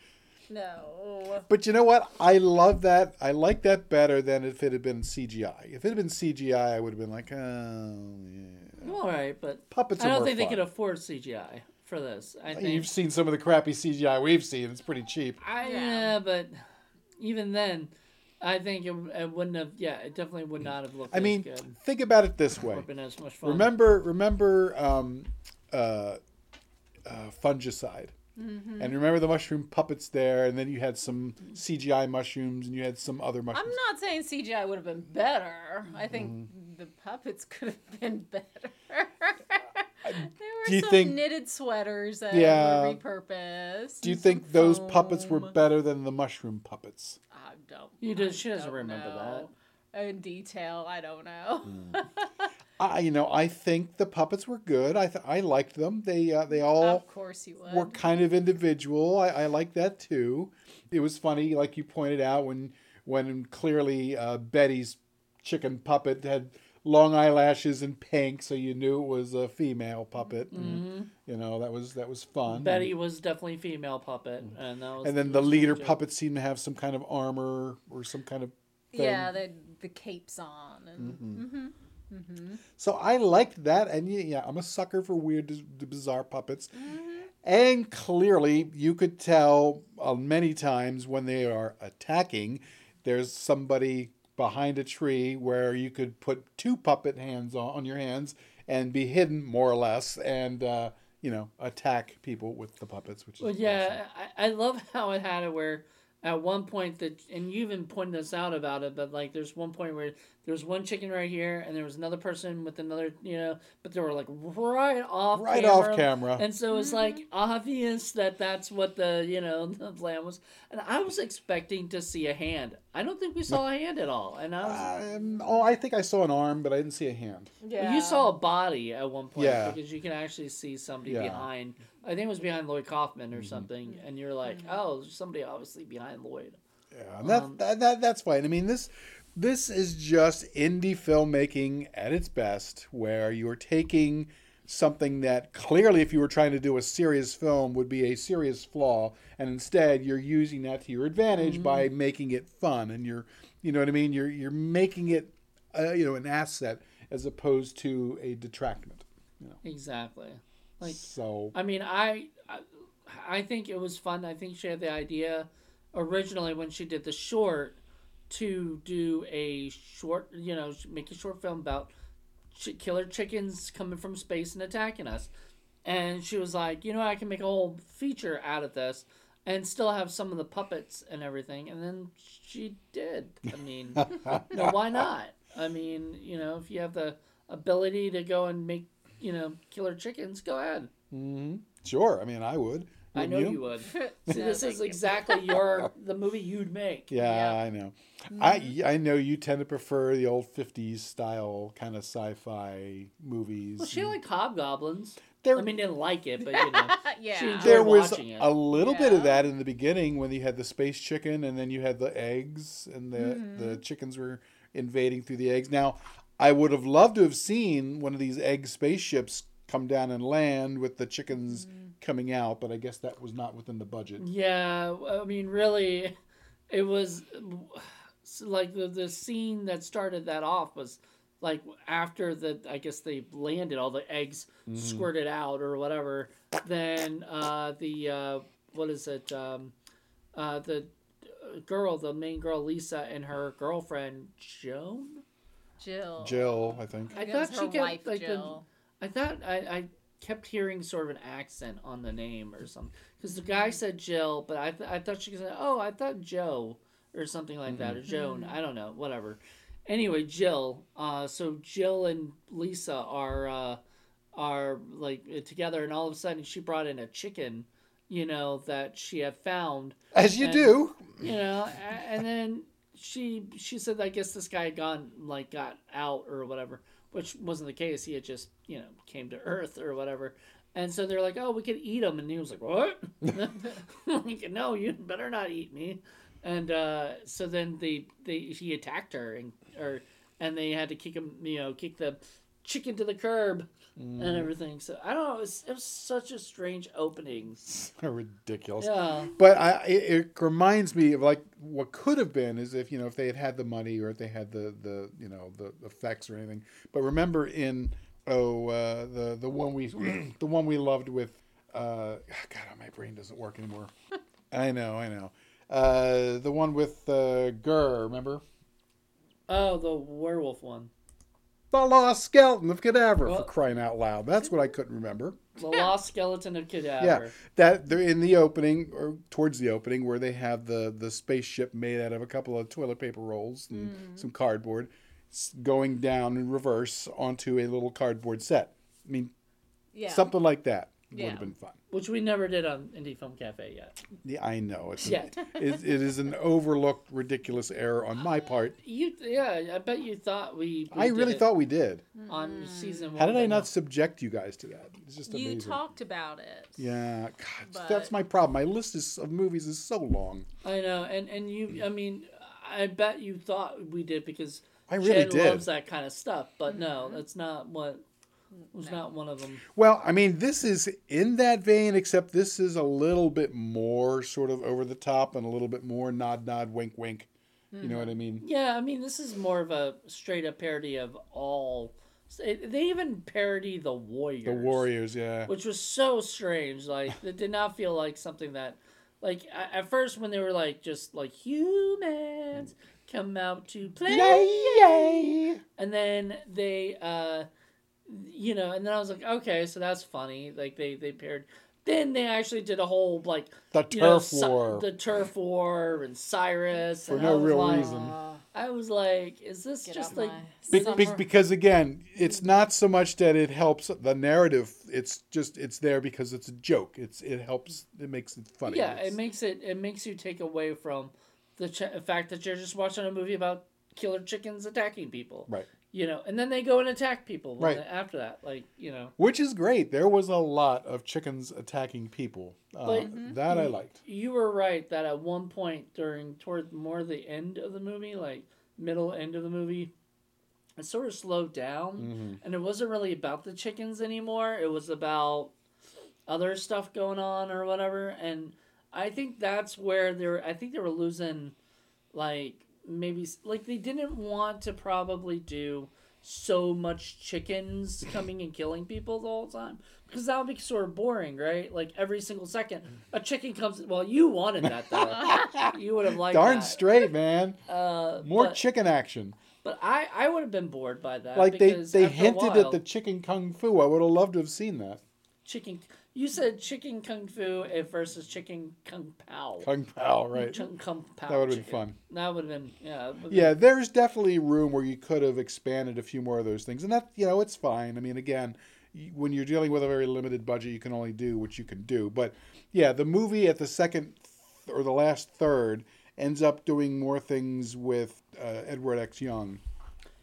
[0.49, 1.41] no.
[1.47, 2.11] But you know what?
[2.19, 3.15] I love that.
[3.21, 5.73] I like that better than if it had been CGI.
[5.73, 8.91] If it had been CGI, I would have been like, oh, yeah.
[8.91, 12.35] all right, but Puppets I don't more think they could afford CGI for this.
[12.43, 14.69] I think You've seen some of the crappy CGI we've seen.
[14.69, 15.39] It's pretty cheap.
[15.47, 15.79] I, Yeah.
[15.79, 16.19] yeah.
[16.19, 16.47] but
[17.19, 17.89] even then,
[18.41, 19.71] I think it, it wouldn't have.
[19.77, 21.15] Yeah, it definitely would not have looked.
[21.15, 21.61] I mean, good.
[21.83, 22.75] think about it this way.
[22.75, 23.49] Or as much fun.
[23.49, 25.23] Remember, remember, um,
[25.73, 26.15] uh,
[27.05, 28.07] uh, fungicide,
[28.39, 28.81] Mm-hmm.
[28.81, 32.81] and remember the mushroom puppets there, and then you had some CGI mushrooms, and you
[32.83, 33.67] had some other mushrooms.
[33.67, 35.85] I'm not saying CGI would have been better.
[35.93, 36.75] I think Mm-hmm.
[36.77, 38.45] the puppets could have been better.
[38.93, 39.03] there
[40.13, 42.87] were do you some think- knitted sweaters that Yeah.
[42.87, 43.99] were repurposed.
[44.01, 47.19] Do you think some those puppets were better than the mushroom puppets?
[47.69, 47.89] I don't.
[47.99, 49.49] You I did- she doesn't remember know.
[49.93, 51.61] In detail, I don't know.
[51.67, 52.05] Mm.
[52.79, 54.95] I, you know, I think the puppets were good.
[54.95, 56.03] I th- I liked them.
[56.05, 57.73] They uh, they all of course you would.
[57.73, 59.17] were kind of individual.
[59.19, 60.51] I, I like that too.
[60.91, 62.71] It was funny, like you pointed out, when
[63.05, 64.97] when clearly uh, Betty's
[65.43, 66.51] chicken puppet had
[66.83, 70.51] long eyelashes and pink, so you knew it was a female puppet.
[70.51, 72.55] And, you know that was that was fun.
[72.55, 72.63] Mm-hmm.
[72.63, 75.07] Betty was definitely female puppet, and that was.
[75.07, 75.85] and then the was leader good.
[75.85, 78.51] puppet seemed to have some kind of armor or some kind of
[78.91, 79.01] thing.
[79.01, 81.67] yeah, the the capes on and Mm-hmm.
[82.13, 82.55] Mm-hmm.
[82.75, 85.51] So I liked that, and yeah, yeah, I'm a sucker for weird,
[85.87, 86.67] bizarre puppets.
[86.75, 86.97] Mm-hmm.
[87.43, 92.61] And clearly, you could tell uh, many times when they are attacking,
[93.03, 94.09] there's somebody
[94.39, 98.35] behind a tree where you could put two puppet hands on, on your hands
[98.69, 100.91] and be hidden more or less, and uh,
[101.21, 103.27] you know attack people with the puppets.
[103.27, 103.61] Which is Well, awesome.
[103.61, 104.05] yeah,
[104.37, 105.83] I, I love how it had it where
[106.21, 109.55] at one point that, and you even pointed us out about it, but like there's
[109.55, 110.11] one point where
[110.45, 113.57] there was one chicken right here, and there was another person with another, you know,
[113.83, 116.37] but they were like right off, Right camera, off camera.
[116.41, 120.81] and so it's like obvious that that's what the you know the plan was, and
[120.87, 122.75] I was expecting to see a hand.
[122.93, 125.15] I don't think we saw a hand at all, and I was.
[125.15, 127.49] Um, oh, I think I saw an arm, but I didn't see a hand.
[127.61, 127.93] Well, yeah.
[127.93, 129.71] You saw a body at one point Yeah.
[129.71, 131.23] because you can actually see somebody Yeah.
[131.23, 131.75] behind.
[132.09, 133.39] I think it was behind Lloyd Kaufman Mm-hmm.
[133.39, 136.53] or something, and you're like, oh, there's somebody obviously behind Lloyd.
[136.91, 138.43] Yeah, and that, Um, that, that that's fine.
[138.43, 138.89] I mean this
[139.37, 144.27] this is just indie filmmaking at its best, where you're taking
[144.65, 148.15] something that clearly, if you were trying to do a serious film, would be a
[148.15, 151.97] serious flaw, and instead you're using that to your advantage by Mm-hmm.
[151.97, 153.25] making it fun, and you're
[153.61, 154.13] you know what I mean.
[154.13, 155.31] You're you're making it
[155.77, 159.05] uh, you know an asset as opposed to a detractment.
[159.63, 160.29] Exactly.
[160.79, 162.59] Like, so I mean, I, I,
[163.27, 164.25] I think it was fun.
[164.25, 165.47] I think she had the idea
[165.93, 167.77] originally when she did the short
[168.29, 171.91] to do a short, you know, make a short film about
[172.55, 175.29] ch- killer chickens coming from space and attacking us.
[175.85, 179.05] And she was like, you know, I can make a whole feature out of this
[179.45, 181.69] and still have some of the puppets and everything.
[181.69, 182.09] And then
[182.43, 183.29] she did.
[183.51, 183.93] I mean,
[184.53, 185.29] no, why not?
[185.57, 187.15] I mean, you know, if you have the
[187.47, 188.85] ability to go and make,
[189.19, 190.87] you know, killer chickens, go ahead.
[191.85, 192.21] sure.
[192.21, 192.87] I mean, I would.
[193.15, 193.81] I Wouldn't know you, would.
[194.29, 197.09] See, this is exactly your the movie you'd make.
[197.09, 197.63] Yeah, Yeah.
[197.63, 197.91] I know.
[198.31, 198.43] Mm-hmm.
[198.85, 203.79] I I know you tend to prefer the old '50s style kind of sci-fi movies.
[203.79, 205.17] Well, she and liked Hobgoblins.
[205.41, 206.87] There- I mean, didn't like it, but you know,
[207.19, 207.39] yeah.
[207.39, 208.41] She enjoyed there was watching it.
[208.41, 211.57] a little bit of that in the beginning when you had the space chicken and
[211.57, 213.57] then you had the eggs and the Mm-hmm.
[213.69, 214.39] the chickens were
[214.75, 215.71] invading through the eggs.
[215.71, 215.97] Now,
[216.39, 220.23] I would have loved to have seen one of these egg spaceships come down and
[220.23, 221.87] land with the chickens Mm-hmm.
[222.01, 224.21] coming out, but I guess that was not within the budget.
[224.23, 224.95] yeah.
[225.09, 226.15] I mean, really,
[226.69, 227.23] it was
[228.41, 230.99] like the the scene that started that off was
[231.41, 236.29] like after the I guess they landed, all the eggs squirted out or whatever.
[236.67, 238.39] Then uh, the uh,
[238.73, 239.31] what is it?
[239.31, 239.73] Um,
[240.35, 240.85] uh, the
[241.65, 245.07] girl, the main girl, Lisa, and her girlfriend Joan.
[245.83, 246.23] Jill.
[246.25, 247.11] Jill, I think.
[247.17, 248.59] I I thought thought she kept wife, like the,
[249.01, 249.83] I thought I, I
[250.21, 253.97] kept hearing sort of an accent on the name or something because the guy said
[253.97, 256.77] Jill, but I th- I thought she said oh I thought Joe
[257.15, 259.39] or something like that or Joan I don't know whatever.
[259.87, 260.83] Anyway, Jill.
[260.95, 263.75] Uh, so Jill and Lisa are uh,
[264.35, 267.65] are like together, and all of a sudden she brought in a chicken,
[268.07, 270.95] you know that she had found, As you And- do.
[271.21, 271.67] you know,
[272.07, 272.63] and then
[272.99, 277.35] she she said I guess this guy had gone like got out or whatever, which
[277.35, 278.03] wasn't the case.
[278.03, 280.35] He had just you know came to Earth or whatever,
[280.75, 282.99] and so they're like, oh, we could eat him, and he was like, what?
[283.21, 286.01] like, no, you better not eat me.
[286.43, 290.01] And uh, so then they they he attacked her and or
[290.39, 292.17] and they had to kick him, you know, kick the
[292.63, 293.67] chicken to the curb
[293.99, 294.79] and everything.
[294.79, 295.35] So I don't know.
[295.35, 297.57] It was, it was such a strange opening.
[298.01, 298.85] Ridiculous.
[298.85, 299.25] Yeah.
[299.37, 302.99] But I, it, it reminds me of like what could have been is if you
[302.99, 305.51] know if they had had the money or if they had the the you know
[305.57, 306.63] the effects or anything.
[306.93, 307.91] But remember in
[308.27, 309.87] oh uh, the the one we
[310.39, 311.33] the one we loved with
[311.73, 312.15] uh,
[312.49, 313.87] God my brain doesn't work anymore.
[314.53, 315.31] I know I know
[315.69, 318.41] uh, the one with uh, Gurr remember
[319.51, 320.91] Oh, the werewolf one.
[321.71, 324.25] The lost skeleton of Cadavra for crying out loud.
[324.25, 325.35] That's what I couldn't remember.
[325.59, 327.03] The lost skeleton of Cadavra.
[327.03, 327.27] Yeah,
[327.57, 331.73] that they're in the opening or towards the opening where they have the the spaceship
[331.73, 334.15] made out of a couple of toilet paper rolls and hmm.
[334.15, 334.89] some cardboard
[335.61, 338.73] going down in reverse onto a little cardboard set.
[339.07, 339.29] I mean,
[339.93, 340.09] Yeah.
[340.09, 341.71] something like that would have been fun.
[341.91, 344.01] Which we never did on Indie Film Cafe yet.
[344.23, 345.35] Yeah, I know it's Yet.
[345.55, 348.75] it, it is an overlooked ridiculous error on my uh, part.
[348.85, 350.89] You, yeah, I bet you thought we.
[350.95, 352.03] we I really it thought we did.
[352.29, 353.19] on season one.
[353.19, 353.63] How did I not no.
[353.63, 354.89] subject you guys to that?
[355.07, 355.51] It's just amazing.
[355.53, 356.67] you talked about it.
[356.77, 358.53] yeah, God, But- that's my problem.
[358.53, 360.45] My list is, of movies is so long.
[360.65, 361.83] I know, and and you.
[361.83, 362.23] I mean,
[362.69, 365.45] I bet you thought we did because I really Jenn did.
[365.45, 366.49] loves that kind of stuff.
[366.57, 366.81] But mm-hmm.
[366.81, 367.99] no, that's not what.
[368.73, 369.59] Was not one of them.
[369.75, 374.23] Well, I mean, this is in that vein, except this is a little bit more
[374.23, 377.27] sort of over the top and a little bit more nod, nod, wink, wink.
[377.71, 378.41] You know what I mean?
[378.43, 381.93] Yeah, I mean, this is more of a straight up parody of all.
[382.37, 384.45] They even parody the Warriors.
[384.45, 385.45] The Warriors, yeah.
[385.45, 386.87] which was so strange.
[386.87, 388.77] Like it did not feel like something that,
[389.21, 392.73] like at first when they were like just like humans
[393.11, 395.59] come out to play, Yay!
[395.77, 397.43] and then they, uh,
[398.31, 400.51] you know, and then I was like, okay, so that's funny.
[400.51, 401.45] Like they they paired.
[401.85, 404.79] Then they actually did a whole like The you know, turf Cy- war.
[404.81, 407.05] the turf war, and Cyrus.
[407.07, 408.11] For and no real like, reason.
[408.53, 410.31] I was like, is this get just like
[410.71, 414.71] Be- be- because again, it's not so much that it helps the narrative.
[414.91, 416.95] It's just it's there because it's a joke.
[416.99, 417.85] It's it helps.
[417.99, 418.77] It makes it funny.
[418.77, 421.11] Yeah, It's- it makes it it makes you take away from
[421.57, 423.63] the ch- fact that you're just watching a movie about
[423.95, 425.45] killer chickens attacking people.
[425.49, 425.65] right.
[425.91, 427.77] You know, and then they go and attack people Right.
[427.79, 428.39] after that.
[428.43, 429.09] Like, you know.
[429.17, 429.91] Which is great.
[429.91, 432.53] There was a lot of chickens attacking people.
[432.77, 434.01] Uh, that I liked.
[434.05, 438.15] You were right that at one point during toward more the end of the movie,
[438.15, 438.43] like
[438.77, 439.91] middle end of the movie,
[440.77, 442.33] it sort of slowed down Mm-hmm.
[442.45, 444.59] and it wasn't really about the chickens anymore.
[444.61, 445.49] It was about
[446.27, 448.09] other stuff going on or whatever.
[448.09, 448.53] And
[448.93, 451.53] I think that's where they're I think they were losing
[452.13, 452.53] like
[452.89, 455.89] maybe like they didn't want to probably do
[456.21, 460.85] so much chickens coming and killing people the whole time because that would be sort
[460.85, 461.73] of boring, right?
[461.73, 462.81] Like every single second,
[463.13, 463.81] a chicken comes.
[463.81, 465.77] Well, you wanted that though.
[465.79, 466.65] you would have liked Darn that.
[466.65, 467.55] straight, man.
[467.69, 469.35] Uh, More but, chicken action.
[469.63, 471.37] But I, I would have been bored by that.
[471.37, 473.79] Like they, they hinted while, at the chicken kung fu.
[473.79, 475.01] I would have loved to have seen that.
[475.45, 475.81] chicken.
[476.19, 479.61] You said chicken kung fu versus chicken kung pao.
[479.63, 480.51] Kung pao, right?
[480.51, 481.29] Chicken kung pao.
[481.29, 481.95] That would've been fun.
[482.11, 483.11] That would have been yeah.
[483.11, 486.65] would've Yeah, there's definitely room where you could have expanded a few more of those
[486.65, 487.97] things, and that you know it's fine.
[487.97, 488.57] I mean, again,
[489.15, 491.83] when you're dealing with a very limited budget, you can only do what you can
[491.83, 492.09] do.
[492.09, 492.33] But
[492.73, 494.13] yeah, the movie at the second
[494.65, 495.85] th- or the last third
[496.17, 499.21] ends up doing more things with uh, Edward X.
[499.21, 499.59] Young,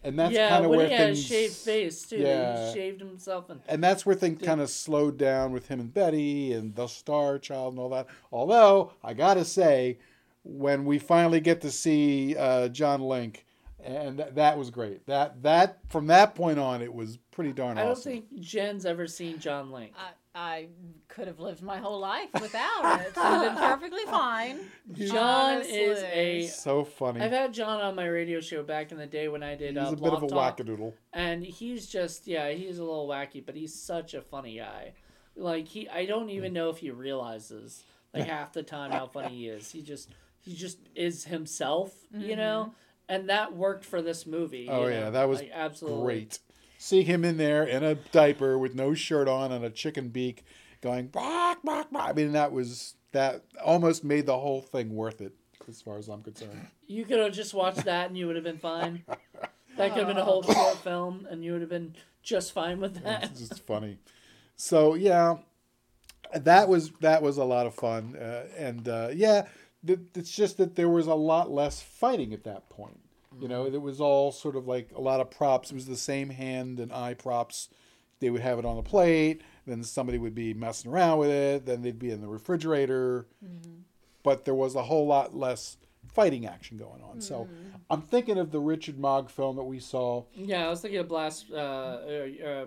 [0.04, 2.18] and that's yeah, kind of when where he had a shaved face too.
[2.18, 2.68] Yeah.
[2.68, 5.92] He shaved himself and and that's where things kind of slowed down with him and
[5.92, 8.06] Betty and the Star Child and all that.
[8.30, 9.98] Although I gotta say,
[10.44, 13.44] when we finally get to see uh, John Link,
[13.82, 15.06] and th- that was great.
[15.06, 17.82] That that from that point on, it was pretty darn awesome.
[17.82, 19.92] I don't think Jenn's ever seen John Link.
[19.96, 20.66] I, I
[21.08, 23.06] could have lived my whole life without it.
[23.06, 24.58] It would have been perfectly fine.
[24.92, 26.46] John is a.
[26.48, 27.22] so funny.
[27.22, 29.78] I've had John on my radio show back in the day when I did.
[29.78, 30.92] He's uh, a bit of a Talk, wackadoodle.
[31.14, 34.92] and he's just yeah, he's a little wacky, but he's such a funny guy.
[35.36, 39.34] Like he, I don't even know if he realizes like half the time how funny
[39.34, 39.70] he is.
[39.70, 42.74] He just he just is himself, you know,
[43.08, 44.68] and that worked for this movie.
[44.70, 45.10] Oh you yeah, know?
[45.12, 46.38] that was like, absolutely great.
[46.78, 50.44] See him in there in a diaper with no shirt on and a chicken beak,
[50.80, 52.08] going bark bark bark.
[52.10, 55.32] I mean, that was that almost made the whole thing worth it,
[55.68, 56.66] as far as I'm concerned.
[56.86, 59.04] You could have just watched that and you would have been fine.
[59.76, 62.80] That could have been a whole short film, and you would have been just fine
[62.80, 63.24] with that.
[63.24, 63.98] It's just funny.
[64.56, 65.36] So yeah,
[66.34, 69.46] that was that was a lot of fun, uh, and uh, yeah,
[69.86, 73.00] th- it's just that there was a lot less fighting at that point.
[73.40, 75.70] You know, it was all sort of like a lot of props.
[75.70, 77.68] It was the same hand and eye props.
[78.20, 79.42] They would have it on the plate.
[79.66, 81.66] Then somebody would be messing around with it.
[81.66, 83.26] Then they'd be in the refrigerator.
[84.22, 85.76] But there was a whole lot less
[86.12, 87.20] fighting action going on.
[87.20, 87.48] So
[87.90, 91.08] I'm thinking of the Richard Mogg film that we saw, Yeah, I was thinking of
[91.08, 92.66] Blast, uh, uh, uh,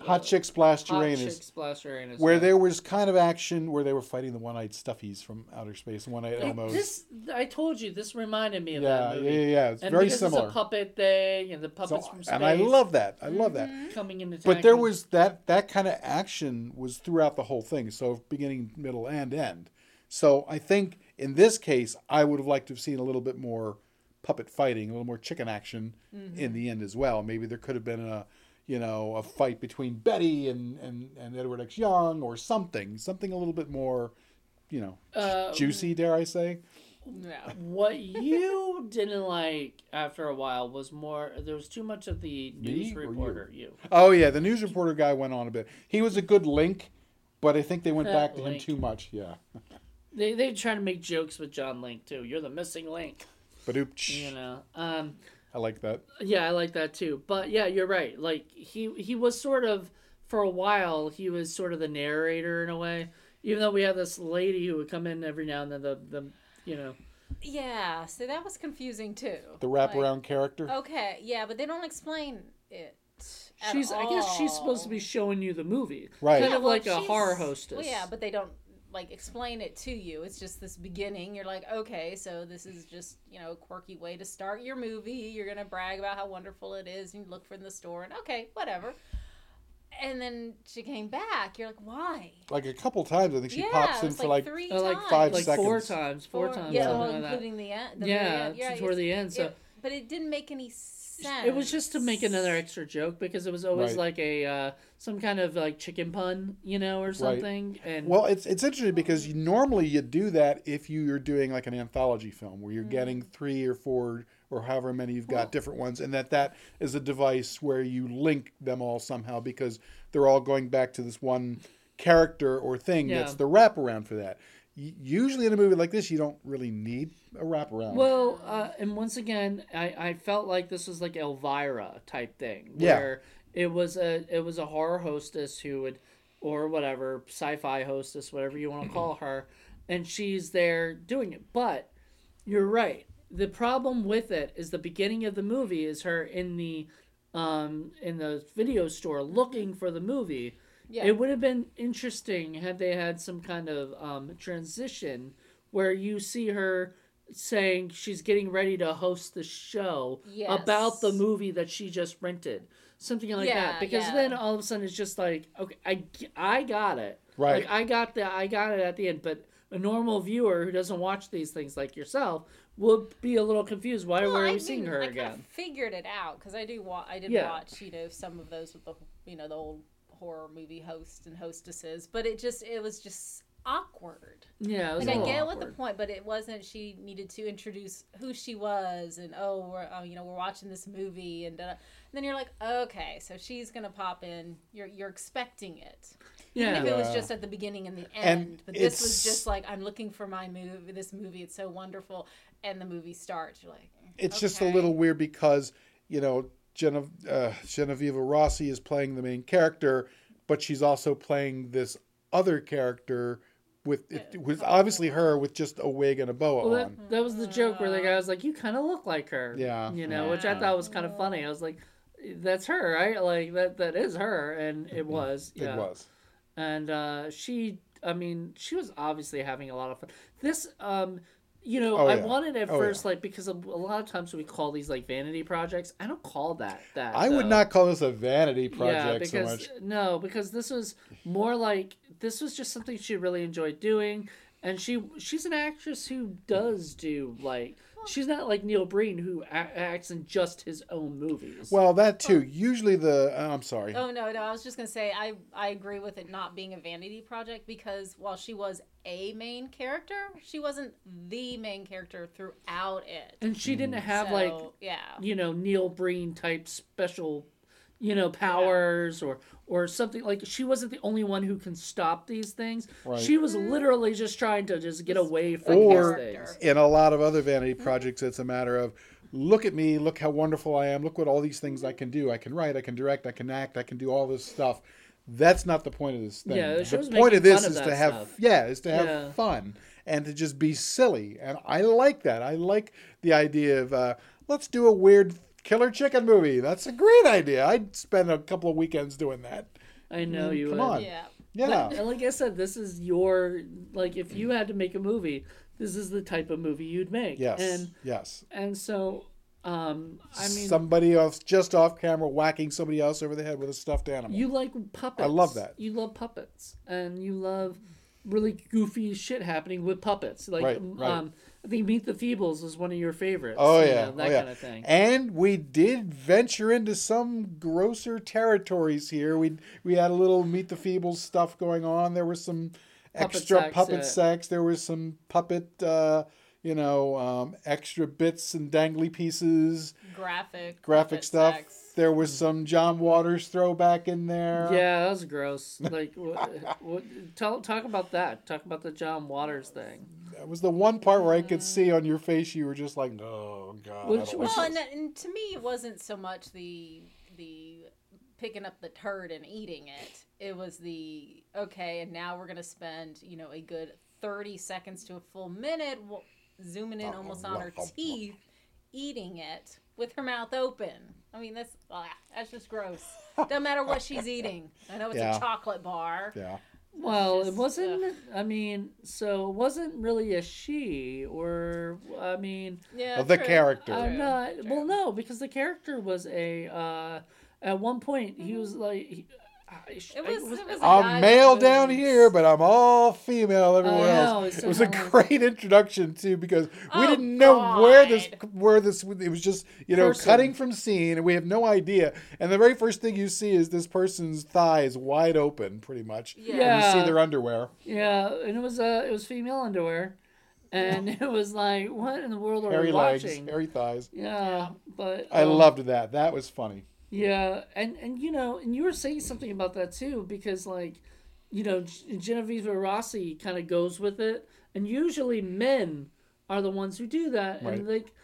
[0.00, 1.36] Hot Chick Splash Hot Uranus.
[1.36, 2.18] Chick Splash Uranus.
[2.18, 2.40] where yeah.
[2.40, 6.08] there was kind of action where they were fighting the one-eyed stuffies from outer space,
[6.08, 6.72] one-eyed It- Elmos.
[6.72, 9.34] This, I told you, this reminded me of yeah, that yeah, movie.
[9.34, 9.70] yeah, yeah.
[9.70, 10.46] It's and very because similar.
[10.46, 12.34] It's a puppet thing, and the So- puppets from space.
[12.34, 13.18] and I love that.
[13.20, 13.68] I love that.
[13.68, 13.90] Mm-hmm.
[13.90, 14.38] coming into.
[14.44, 18.72] But there was that that kind of action was throughout the whole thing, so beginning,
[18.76, 19.70] middle, and end.
[20.08, 23.20] So I think in this case, I would have liked to have seen a little
[23.20, 23.76] bit more
[24.22, 26.38] puppet fighting, a little more chicken action mm-hmm.
[26.38, 27.22] in the end as well.
[27.22, 28.26] Maybe there could have been a,
[28.70, 31.76] you know, a fight between Betty and and, and Edward X.
[31.76, 34.12] Young or something, something a little bit more,
[34.70, 35.92] you know, Uh, juicy.
[35.92, 36.60] Dare I say?
[37.04, 37.52] Yeah.
[37.58, 41.32] What you didn't like after a while was more.
[41.40, 42.98] There was too much of the news you?
[43.00, 43.50] reporter.
[43.52, 43.72] You.
[43.90, 45.66] Oh yeah, the news reporter guy went on a bit.
[45.88, 46.92] He was a good link,
[47.40, 49.08] but I think they went back to him too much.
[49.10, 49.34] Yeah.
[50.12, 52.24] They they try to make jokes with John Link too.
[52.24, 53.26] You're the missing link.
[53.64, 54.62] But oops, You know.
[54.74, 55.14] Um.
[55.52, 56.00] I like that.
[56.20, 57.22] Yeah, I like that too.
[57.26, 58.18] But yeah, you're right.
[58.18, 59.90] Like he he was sort of
[60.26, 63.08] for a while he was sort of the narrator in a way.
[63.42, 65.98] Even though we have this lady who would come in every now and then the
[66.10, 66.26] the
[66.64, 66.94] you know
[67.42, 69.38] Yeah, so that was confusing too.
[69.60, 70.70] The Like, wraparound character.
[70.70, 72.96] Okay, yeah, but they don't explain it.
[73.62, 76.10] at she's I guess she's supposed to be showing you the movie.
[76.20, 76.40] Right.
[76.40, 77.76] Kind Yeah, of well, like a horror hostess.
[77.78, 78.50] Well, yeah, but they don't
[78.92, 80.22] like explain it to you.
[80.22, 81.34] It's just this beginning.
[81.34, 84.76] You're like, okay, so this is just you know a quirky way to start your
[84.76, 85.12] movie.
[85.12, 88.02] You're gonna brag about how wonderful it is, and you look for in the store,
[88.04, 88.94] and okay, whatever.
[90.02, 91.58] And then she came back.
[91.58, 92.32] You're like, why?
[92.48, 94.46] Like a couple times, I think she yeah, pops in it's for like.
[94.46, 95.10] three Uh, like times.
[95.10, 98.00] five like four times, four, Four- times, Yeah, something well, including the end.
[98.02, 98.56] The Yeah, very end.
[98.56, 99.32] yeah, toward the end.
[99.32, 100.96] So it- but it didn't make any sense.
[101.24, 103.98] It was just to make another extra joke because it was always Right.
[103.98, 107.78] like a uh, some kind of like chicken pun, you know, or something.
[107.84, 111.66] And Well, it's it's interesting because you, normally you do that if you're doing like
[111.66, 112.90] an anthology film where you're Mm.
[112.90, 116.56] getting three or four or however many you've got Well- different ones, and that that
[116.80, 119.78] is a device where you link them all somehow because
[120.12, 121.60] they're all going back to this one
[121.98, 123.18] character or thing Yeah.
[123.20, 124.38] that's the wraparound for that.
[125.02, 127.94] Usually in a movie like this, you don't really need a wraparound.
[127.94, 132.70] Well, uh, and once again, I, I felt like this was like Elvira type thing,
[132.78, 132.96] Yeah.
[132.96, 135.98] where it was a it was a horror hostess who would,
[136.40, 139.48] or whatever sci-fi hostess, whatever you want to call her,
[139.88, 141.42] and she's there doing it.
[141.52, 141.90] But
[142.46, 143.06] you're right.
[143.30, 146.88] The problem with it is the beginning of the movie is her in the,
[147.34, 150.56] um, in the video store looking for the movie.
[150.90, 151.04] Yeah.
[151.04, 155.32] It would have been interesting had they had some kind of um, transition
[155.70, 156.96] where you see her
[157.32, 162.66] saying she's getting ready to host the show about the movie that she just rented.
[162.98, 163.78] Something like that.
[163.80, 164.14] Because yeah.
[164.14, 166.02] then all of a sudden it's just like, okay, I,
[166.36, 167.20] I got it.
[167.36, 167.62] Right.
[167.62, 170.72] Like I got the I got it at the end, but a normal viewer who
[170.72, 172.44] doesn't watch these things like yourself
[172.76, 174.06] would be a little confused.
[174.06, 175.44] Why Well, were I we seeing her I kinda again?
[175.48, 176.82] figured it out because I do.
[176.82, 177.48] Wa- I did Yeah.
[177.48, 179.82] watch, you know, some of those with the, you know, the old
[180.20, 184.46] horror movie hosts and hostesses, but it just, it was just awkward.
[184.58, 186.64] Yeah, it was Like a I little get what the point, but it wasn't.
[186.64, 190.68] She needed to introduce who she was, and oh, we're, oh, you know, we're watching
[190.68, 191.76] this movie, and, and
[192.12, 194.56] then you're like, okay, so she's gonna pop in.
[194.72, 196.08] You're you're expecting it.
[196.54, 196.70] Yeah.
[196.70, 198.62] Even if it was just at the beginning and the And end.
[198.66, 200.92] but this was just like I'm looking for my movie.
[200.92, 202.26] This movie, it's so wonderful,
[202.64, 203.62] and the movie starts.
[203.62, 205.72] You're like, It's just a little weird because
[206.08, 210.08] you know Genev- uh, Genevieve Rossi is playing the main character,
[210.46, 211.96] but she's also playing this
[212.32, 213.40] other character
[213.84, 216.96] with it was obviously her with just a wig and a boa Well, on.
[216.96, 219.30] that, that was the joke where the guy was like, "You kind of look like
[219.30, 219.90] her." Yeah.
[219.92, 221.44] You know, which I thought was kind of funny.
[221.44, 221.78] I was like,
[222.36, 223.22] "That's her, right?
[223.22, 225.52] Like that that is her," and it was.
[225.54, 225.74] Yeah.
[225.74, 226.06] It was.
[226.56, 230.08] and uh, she i mean she was obviously having a lot of fun
[230.40, 231.20] this um
[231.62, 232.24] you know Oh, i yeah.
[232.24, 233.10] wanted at Oh, first yeah.
[233.10, 236.22] like because a, a lot of times we call these like vanity projects i don't
[236.22, 239.68] call that that I would not call this a vanity yeah project so because much.
[239.82, 240.94] no because this was
[241.24, 244.28] more like this was just something she really enjoyed doing
[244.62, 249.42] and she she's an actress who does do like she's not like neil breen who
[249.42, 252.42] a- acts in just his own movies Well, that too.
[252.42, 253.94] Usually the uh, I'm sorry.
[253.94, 256.74] Oh no, no, I was just gonna say I I agree with it not being
[256.74, 260.92] a vanity project because while she was a main character, she wasn't
[261.28, 263.36] the main character throughout it.
[263.40, 267.46] and she didn't have So, like yeah, you know Neil Breen type special
[268.00, 272.26] you know powers or or something like she wasn't the only one who can stop
[272.26, 273.20] these things Right.
[273.20, 273.70] she was mm-hmm.
[273.70, 277.20] literally just trying to just get away from Or these things in a lot of
[277.20, 277.82] other vanity mm-hmm.
[277.82, 278.94] projects, it's a matter of
[279.32, 281.98] look at me, look how wonderful I am, look what all these things I mm-hmm.
[281.98, 282.30] can do.
[282.30, 284.80] I can write, I can direct, I can act, I can do all this stuff.
[285.28, 286.56] That's not the point of this thing.
[286.56, 288.34] Yeah, the the point of this fun is to have stuff.
[288.38, 289.32] yeah, is to have Yeah.
[289.32, 291.38] fun and to just be silly.
[291.40, 292.42] And I like that.
[292.42, 294.14] I like the idea of uh,
[294.48, 296.60] let's do a weird killer chicken movie.
[296.60, 297.66] That's a great idea.
[297.66, 299.68] I'd spend a couple of weekends doing that.
[300.10, 300.84] i know you come would.
[300.84, 301.02] on.
[301.02, 301.24] yeah.
[301.52, 301.88] Yeah.
[301.90, 305.44] But, like i said this is your like if you had to make a movie
[305.78, 307.60] this is the type of movie you'd make Yes.
[307.60, 308.44] and yes.
[308.52, 309.26] and so
[309.64, 313.68] um i mean somebody else just off camera whacking somebody else over the head with
[313.68, 314.38] a stuffed animal.
[314.38, 315.24] You like puppets.
[315.24, 315.74] I love that.
[315.76, 317.76] You love puppets, and you love
[318.24, 320.48] really goofy shit happening with puppets.
[320.48, 321.30] Like, Right, um, right.
[321.64, 323.58] I think Meet the Feebles is one of your favorites.
[323.60, 324.38] Oh you yeah, know, that oh, yeah.
[324.38, 324.84] kind of thing.
[324.86, 329.36] And we did venture into some grosser territories here.
[329.36, 332.14] We we had a little meet the feebles stuff going on.
[332.14, 332.72] There was some
[333.14, 334.46] Puppet extra sex, puppet uh, sex.
[334.46, 336.24] There was some puppet, uh,
[336.62, 341.56] you know, um, extra bits and dangly pieces, Graphic, graphic stuff.
[341.56, 341.92] sex.
[341.96, 344.68] There was some John Waters throwback in there.
[344.70, 345.80] Yeah, that was gross.
[345.90, 348.46] Like, what, what, tell talk about that.
[348.46, 350.06] Talk about the John Waters thing.
[350.40, 352.96] That was the one part where I could see on your face you were just
[352.96, 356.16] like, "Oh God." Which don't was- like Well, and, and to me, it wasn't so
[356.16, 357.02] much the
[357.36, 357.84] the
[358.38, 360.24] picking up the turd and eating it.
[360.38, 365.04] It was the okay, and now we're gonna spend you know a good thirty seconds
[365.04, 366.22] to a full minute w-
[366.66, 368.34] zooming in almost on her teeth,
[368.92, 371.14] eating it with her mouth open.
[371.34, 373.04] I mean, that's ah, that's just gross.
[373.36, 374.70] Doesn't matter what she's eating.
[374.90, 375.36] I know it's Yeah.
[375.36, 376.32] a chocolate bar.
[376.34, 376.56] Yeah.
[376.92, 378.14] Well, it wasn't.
[378.34, 383.46] I mean, so it wasn't really a she, or I mean, Yeah, Of the true.
[383.46, 383.92] character.
[383.94, 384.52] I'm not.
[384.54, 384.64] true.
[384.66, 386.66] Well, no, because the character was a.
[386.68, 387.20] Uh,
[387.62, 389.24] at one point, he was like.
[389.88, 393.76] I, It was- it was a- I'm male with down here, but I'm all female
[393.76, 394.54] everywhere I know, else.
[394.54, 398.80] it's It was a great introduction too, because we Oh, didn't know where this where
[398.80, 400.24] this it was just you know Person.
[400.24, 402.12] cutting from scene, and we have no idea.
[402.38, 406.36] And the very first thing you see is this person's thighs wide open, pretty much.
[406.38, 406.76] Yeah.
[406.76, 407.68] And you see their underwear.
[407.84, 410.16] Yeah, and it was uh, it was female underwear,
[410.72, 413.46] and it was like, what in the world are Hairy we legs, watching?
[413.48, 414.08] hairy thighs.
[414.12, 416.12] Yeah, but I um, loved that.
[416.12, 416.84] That was funny.
[417.10, 421.00] Yeah, and and you know, and you were saying something about that too, because like,
[421.50, 421.80] you know,
[422.18, 426.10] Genevieve Rossi kind of goes with it, and usually men
[426.48, 427.80] are the ones who do that, Right.
[427.80, 428.14] and like,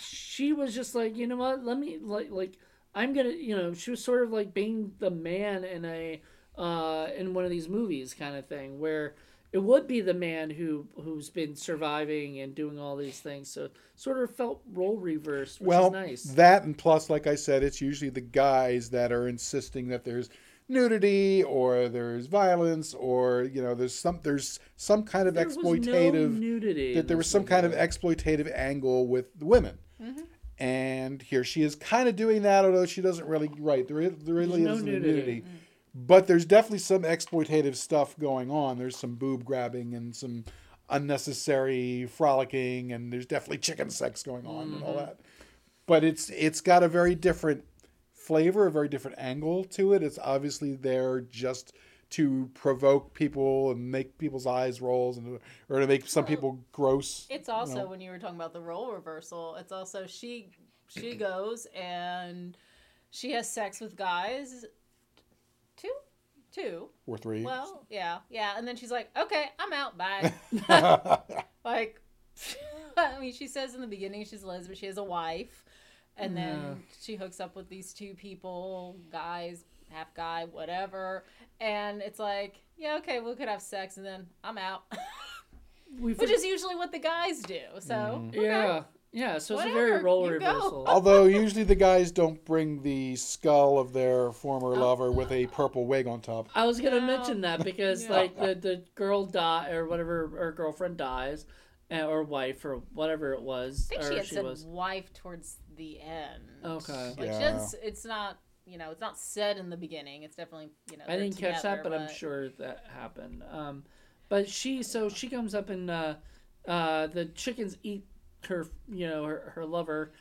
[0.00, 2.56] she was just like, you know what, let me like like
[2.94, 6.22] I'm gonna, you know, she was sort of like being the man in a
[6.56, 9.14] uh in one of these movies kind of thing where
[9.52, 13.68] it would be the man who who's been surviving and doing all these things so
[13.96, 17.62] sort of felt role reversed which well, is nice that and plus, like I said,
[17.62, 20.30] it's usually the guys that are insisting that there's
[20.68, 25.56] nudity or there's violence or you know there's some there's some kind of There was
[25.56, 26.94] no exploitative nudity.
[26.94, 29.78] that there was some kind of exploitative angle with the women.
[30.00, 30.22] Mm-hmm.
[30.58, 33.50] And here she is kind of doing that, although she doesn't really.
[33.58, 35.08] Right, there, is, there really no a nudity.
[35.08, 35.40] nudity.
[35.40, 35.44] Mm.
[35.94, 38.78] But there's definitely some exploitative stuff going on.
[38.78, 40.44] There's some boob grabbing and some
[40.88, 45.06] unnecessary frolicking, and there's definitely chicken sex going on and all mm-hmm.
[45.06, 45.20] that.
[45.86, 47.64] But it's it's got a very different
[48.12, 50.02] flavor, a very different angle to it.
[50.02, 51.72] It's obviously there just
[52.10, 57.26] to provoke people and make people's eyes rolls and or to make some people gross.
[57.30, 57.86] It's also know.
[57.86, 59.56] when you were talking about the role reversal.
[59.56, 60.50] It's also she
[60.88, 62.56] she goes and
[63.10, 64.64] she has sex with guys.
[65.80, 65.92] Two,
[66.52, 66.88] two.
[67.06, 67.42] or three.
[67.42, 69.96] Well, yeah, yeah, and then she's like, "Okay, I'm out.
[69.96, 70.32] Bye."
[71.64, 72.00] like,
[72.96, 74.76] I mean, she says in the beginning she's a lesbian.
[74.76, 75.64] She has a wife,
[76.16, 76.44] and Yeah.
[76.44, 81.24] then she hooks up with these two people, guys, half guy, whatever.
[81.60, 84.82] And it's like, yeah, okay, we could have sex, and then I'm out,
[86.00, 87.60] We which is usually what the guys do.
[87.80, 88.28] So Mm-hmm.
[88.28, 88.42] okay.
[88.42, 89.38] yeah, yeah.
[89.38, 90.46] So it's a very Whatever, role you go.
[90.46, 90.84] reversal.
[90.88, 94.32] Although usually the guys don't bring the skull of their Oh.
[94.32, 96.48] former lover with a purple wig on top.
[96.54, 97.06] I was gonna No.
[97.06, 98.10] mention that because Yeah.
[98.12, 101.46] like the the girl die or whatever her girlfriend dies,
[101.90, 104.64] uh, or wife or whatever it was, I think or she had she said was.
[104.64, 106.44] wife towards the end.
[106.64, 107.08] Okay.
[107.18, 107.38] Like Yeah.
[107.38, 110.22] she doesn't, it's not, you know, it's not said in the beginning.
[110.22, 111.04] It's definitely, you know.
[111.08, 113.42] I they're didn't catch that, together, but, I'm sure that happened.
[113.50, 113.84] Um,
[114.28, 116.14] but she, so she comes up and uh,
[116.68, 118.04] uh, the chickens eat
[118.48, 120.12] her, you know, her, her lover,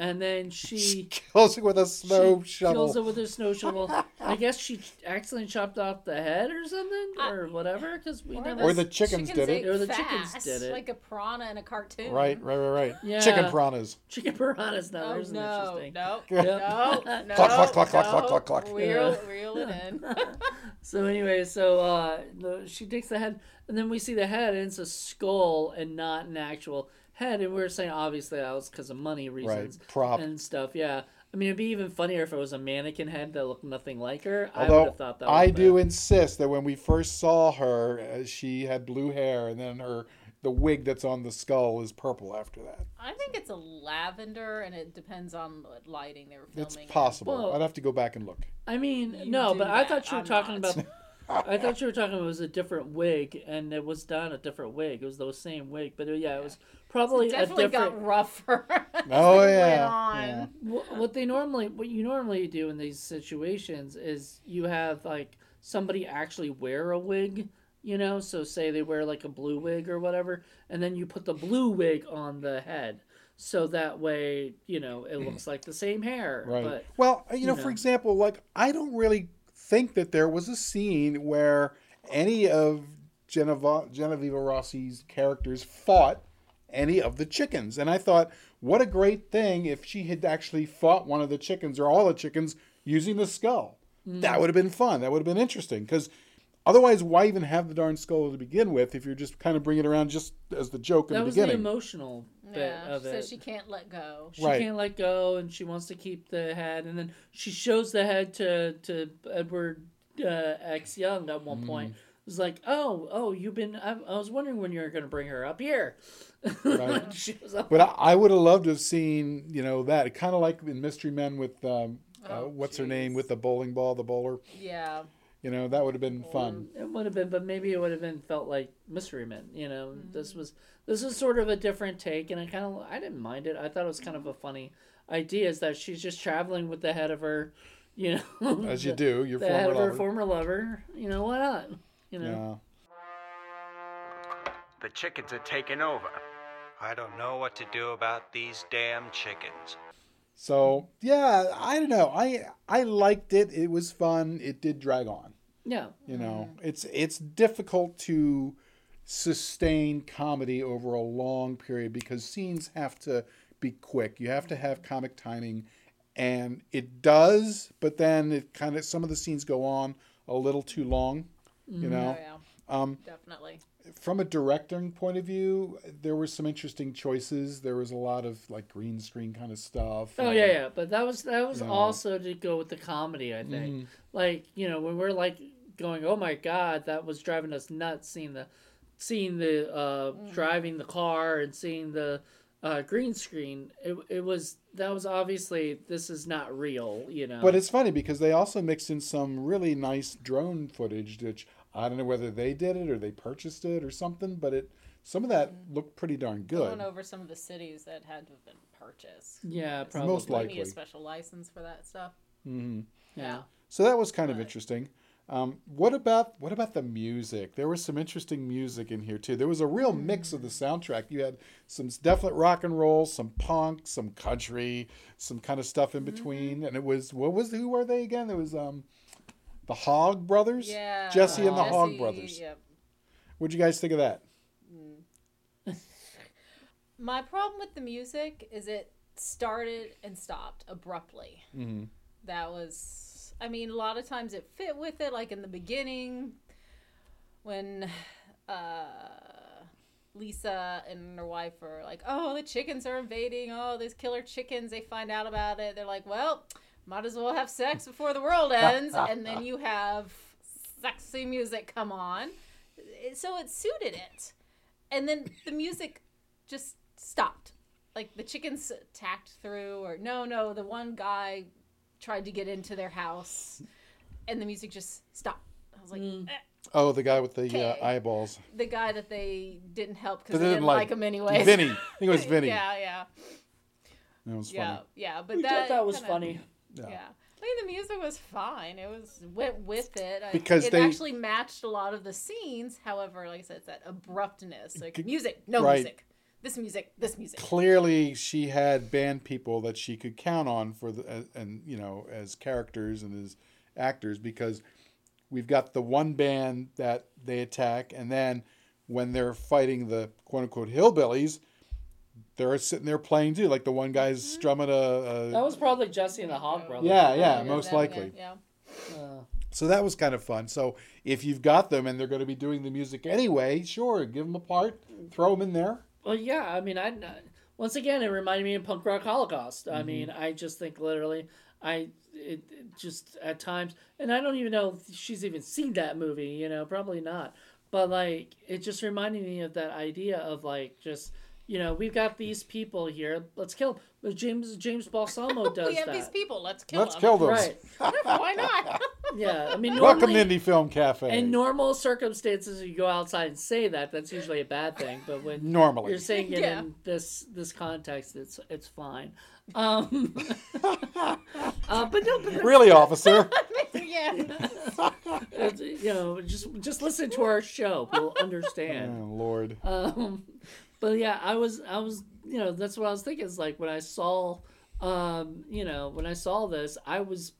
[0.00, 2.74] and then she Kills it with a snow she shovel.
[2.86, 3.92] kills it with her snow shovel.
[4.20, 8.62] I guess she accidentally chopped off the head or something or whatever because we never.
[8.62, 9.66] Or the chickens did it.
[9.66, 10.70] Or the chickens did it.
[10.72, 12.12] Like a piranha in a cartoon.
[12.12, 12.94] Right, right, right, right.
[13.02, 13.18] Yeah.
[13.18, 13.96] Chicken piranhas.
[14.08, 14.92] chicken piranhas.
[14.92, 15.92] Now Oh there's an no, interesting.
[15.94, 16.44] no, Yep.
[16.46, 18.10] no, no, Cluck, cluck, cluck, cluck, no.
[18.10, 18.64] cluck, cluck, cluck.
[18.76, 19.28] Reel, Yeah.
[19.28, 20.04] reel it in.
[20.80, 24.54] So anyway, so uh, the, she takes the head, and then we see the head,
[24.54, 26.88] and it's a skull and not an actual
[27.18, 27.40] head.
[27.40, 30.20] And we were saying obviously that was because of money reasons, prop.
[30.20, 30.70] and stuff.
[30.74, 31.02] Yeah,
[31.32, 33.98] I mean it'd be even funnier if it was a mannequin head that looked nothing
[33.98, 34.50] like her.
[34.54, 35.28] I would Although have thought that.
[35.28, 39.48] I do been- insist that when we first saw her, uh, she had blue hair,
[39.48, 40.06] and then her
[40.42, 42.86] the wig that's on the skull is purple after that.
[43.00, 46.84] I think it's a lavender, and it depends on what lighting they were filming.
[46.84, 47.34] It's possible.
[47.34, 48.38] Well- I'd have to go back and look.
[48.66, 50.76] I mean, You no, do but I thought you were I'm talking not.
[50.76, 50.86] about.
[51.48, 54.32] I thought you were talking about it was a different wig, and it was not
[54.32, 55.02] a different wig.
[55.02, 56.56] It was the same wig, but uh, yeah, it was
[56.88, 57.94] probably It a definitely different.
[57.94, 58.66] got rougher.
[59.10, 60.46] Oh, yeah, yeah.
[60.96, 66.06] What they normally what you normally do in these situations is you have like somebody
[66.06, 67.48] actually wear a wig
[67.82, 71.06] you know so say they wear like a blue wig or whatever and then you
[71.06, 73.00] put the blue wig on the head
[73.36, 76.64] so that way you know it looks like the same hair Right.
[76.64, 80.28] but well, uh, you know, you for example, like I don't really think that there
[80.28, 81.74] was a scene where
[82.10, 82.84] any of
[83.26, 86.22] Geneva, Genevieve Rossi's characters fought
[86.72, 90.66] any of the chickens, and I thought, what a great thing if she had actually
[90.66, 93.78] fought one of the chickens or all the chickens using the skull.
[94.06, 94.20] Mm.
[94.22, 95.00] That would have been fun.
[95.00, 96.08] That would have been interesting because.
[96.66, 99.62] Otherwise, why even have the darn skull to begin with if you're just kind of
[99.62, 101.60] bringing it around just as the joke in that the was the beginning?
[101.66, 104.28] emotional bit Yeah, of so it she can't let go.
[104.34, 104.60] she Right.
[104.60, 108.04] can't let go and she wants to keep the head and then she shows the
[108.04, 109.86] head to to edward
[110.22, 110.26] uh,
[110.60, 111.44] x young at Mm.
[111.44, 111.96] one point it
[112.28, 115.08] was like oh oh you've been i, I was wondering when you were going to
[115.08, 115.96] bring her up here
[116.64, 117.12] Right.
[117.12, 120.14] she was up But I, I would have loved to have seen, you know, that
[120.14, 123.34] kind of like in Mystery Men with um, uh, Oh, what's her name with the
[123.36, 124.38] bowling ball, the bowler.
[124.56, 125.02] Yeah.
[125.42, 126.68] You know, that would have been fun.
[126.78, 129.68] it would have been but maybe it would have been felt like mystery men you
[129.68, 130.12] know Mm-hmm.
[130.12, 130.52] this was
[130.86, 133.56] this is sort of a different take and i kind of i didn't mind it
[133.56, 134.72] i thought it was kind of a funny
[135.10, 137.52] idea is that she's just traveling with the head of her
[137.96, 139.96] you know As you the- do, your the former head of her lover.
[139.96, 141.66] former lover you know why not
[142.10, 144.52] you know yeah.
[144.80, 146.08] The chickens are taking over.
[146.80, 149.76] I don't know what to do about these damn chickens.
[150.36, 152.12] So yeah, I don't know.
[152.14, 153.52] I I liked it.
[153.52, 154.38] It was fun.
[154.40, 155.34] It did drag on.
[155.64, 156.68] yeah You know, mm-hmm.
[156.68, 158.54] it's it's difficult to
[159.04, 163.24] sustain comedy over a long period because scenes have to
[163.58, 164.20] be quick.
[164.20, 165.66] You have to have comic timing,
[166.14, 167.72] and it does.
[167.80, 169.96] But then it kind of some of the scenes go on
[170.28, 171.24] a little too long.
[171.70, 172.36] You Oh know, yeah.
[172.68, 173.60] um, Definitely.
[174.00, 177.60] from a directing point of view, there were some interesting choices.
[177.60, 180.14] There was a lot of like green screen kind of stuff.
[180.18, 181.68] Oh yeah, yeah, but that was that was Yeah.
[181.68, 183.34] also to go with the comedy.
[183.34, 185.38] I think, like you know, when we're like
[185.76, 188.08] going, "Oh my god," that was driving us nuts.
[188.08, 188.46] Seeing the,
[188.98, 192.20] seeing the uh, driving the car and seeing the
[192.62, 197.40] uh, green screen, it it was that was obviously this is not real, you know.
[197.40, 201.46] But it's funny because they also mixed in some really nice drone footage, which
[201.78, 204.70] I don't know whether they did it or they purchased it or something, but it
[205.04, 206.58] some of that looked pretty darn good.
[206.68, 209.38] Going over some of the cities that had to have been purchased.
[209.44, 210.12] yeah, probably.
[210.12, 210.54] Most You likely.
[210.56, 212.12] need a special license for that stuff.
[213.14, 213.42] yeah.
[213.68, 214.88] So that was kind of interesting.
[215.30, 217.54] Um, what about what about the music?
[217.54, 219.36] There was some interesting music in here too.
[219.36, 221.04] There was a real mix of the soundtrack.
[221.10, 225.94] You had some definite rock and roll, some punk, some country, some kind of stuff
[225.94, 228.26] in between, and it was what was who were they again?
[228.26, 228.84] There was um,
[229.68, 230.68] the Hog Brothers.
[230.68, 231.10] Yeah.
[231.10, 232.40] Jesse and the Hog Brothers.
[232.40, 232.58] Yep.
[233.36, 234.22] What'd you guys think of that?
[236.98, 241.44] My problem with the music is it started and stopped abruptly.
[241.56, 241.84] Mm-hmm.
[242.24, 245.48] That was, I mean, a lot of times it fit with it, like in the
[245.48, 246.32] beginning
[247.42, 247.88] when
[248.48, 248.84] uh,
[250.14, 253.50] Lisa and her wife are like, oh, the chickens are invading.
[253.52, 254.70] Oh, these killer chickens.
[254.70, 255.76] They find out about it.
[255.76, 256.44] They're like, well,
[256.88, 258.94] might as well have sex before the world ends.
[258.96, 260.12] and then you have
[260.80, 262.30] sexy music come on.
[263.14, 264.32] So it suited it.
[264.90, 266.02] And then the music
[266.46, 267.52] just stopped.
[267.94, 271.44] Like the chickens tacked through, or no, no, the one guy
[272.00, 273.60] tried to get into their house,
[274.28, 275.42] and the music just stopped.
[275.76, 276.32] I was like, eh.
[276.74, 278.38] Oh, the guy with the uh, eyeballs.
[278.54, 281.42] the guy that they didn't help because they didn't like, him anyway.
[281.44, 281.70] Vinny.
[281.70, 282.48] I think it was Vinny.
[282.48, 283.04] yeah, yeah,
[284.26, 284.58] That was funny.
[284.64, 285.22] yeah, yeah.
[285.26, 286.40] But We that thought that was kinda- funny.
[286.88, 287.06] Yeah.
[287.08, 288.78] I mean, the music was fine.
[288.78, 290.22] It was went with it.
[290.24, 292.78] I- Because it they- actually matched a lot of the scenes.
[292.84, 294.80] However, like I said, it's that abruptness.
[294.80, 295.74] Like music, no Right.
[295.76, 296.04] music.
[296.42, 297.40] This music, this music.
[297.40, 301.76] clearly she had band people that she could count on for the as- and you
[301.76, 303.36] know as characters and as
[303.76, 304.62] actors because
[305.30, 308.44] we've got the one band that they attack and then
[308.86, 311.40] when they're fighting the quote unquote hillbillies
[312.38, 315.88] they're sitting there playing too like the one guy's strumming a, a That was probably
[315.88, 316.88] Jesse and the Hog Brothers.
[316.88, 318.34] yeah yeah Yeah, most likely Yeah.
[318.96, 319.20] Uh,
[319.50, 322.26] so that was kind of fun so if you've got them and they're going to
[322.26, 324.80] be doing the music anyway sure give them a part
[325.10, 326.46] throw them in there well, yeah.
[326.48, 326.94] I mean, I
[327.58, 329.66] once again it reminded me of Punk Rock Holocaust.
[329.66, 329.76] Mm-hmm.
[329.76, 331.28] I mean, I just think literally,
[331.60, 335.74] I it, it just at times, and I don't even know if she's even seen
[335.74, 336.28] that movie.
[336.28, 337.34] You know, probably not.
[337.70, 341.12] But like, it just reminded me of that idea of like just.
[341.48, 343.24] You know, we've got these people here.
[343.34, 344.14] Let's kill them.
[344.14, 345.94] James James Balsamo does we have that.
[345.94, 346.42] these people.
[346.42, 347.00] Let's kill let's them.
[347.00, 347.56] kill them Right.
[347.78, 348.80] Why not?
[349.16, 349.48] Yeah.
[349.50, 353.66] I mean, welcome to indie film cafe in normal circumstances, you go outside and say
[353.68, 353.90] that.
[353.90, 355.00] That's usually a bad thing.
[355.06, 356.58] But when normally you're saying it Yeah.
[356.58, 359.12] in this this context, it's it's fine.
[359.54, 360.14] Um,
[360.62, 363.30] uh, but no, but really officer
[363.74, 364.12] yeah.
[365.56, 367.88] you know, just just listen to our show.
[367.92, 369.18] You'll Oh understand.
[369.18, 369.56] Lord.
[369.62, 370.24] Um,
[370.80, 373.24] but yeah, I was I was you know that's what I was thinking.
[373.24, 374.38] Is like when I saw,
[374.80, 377.32] um, you know, when I saw this, I was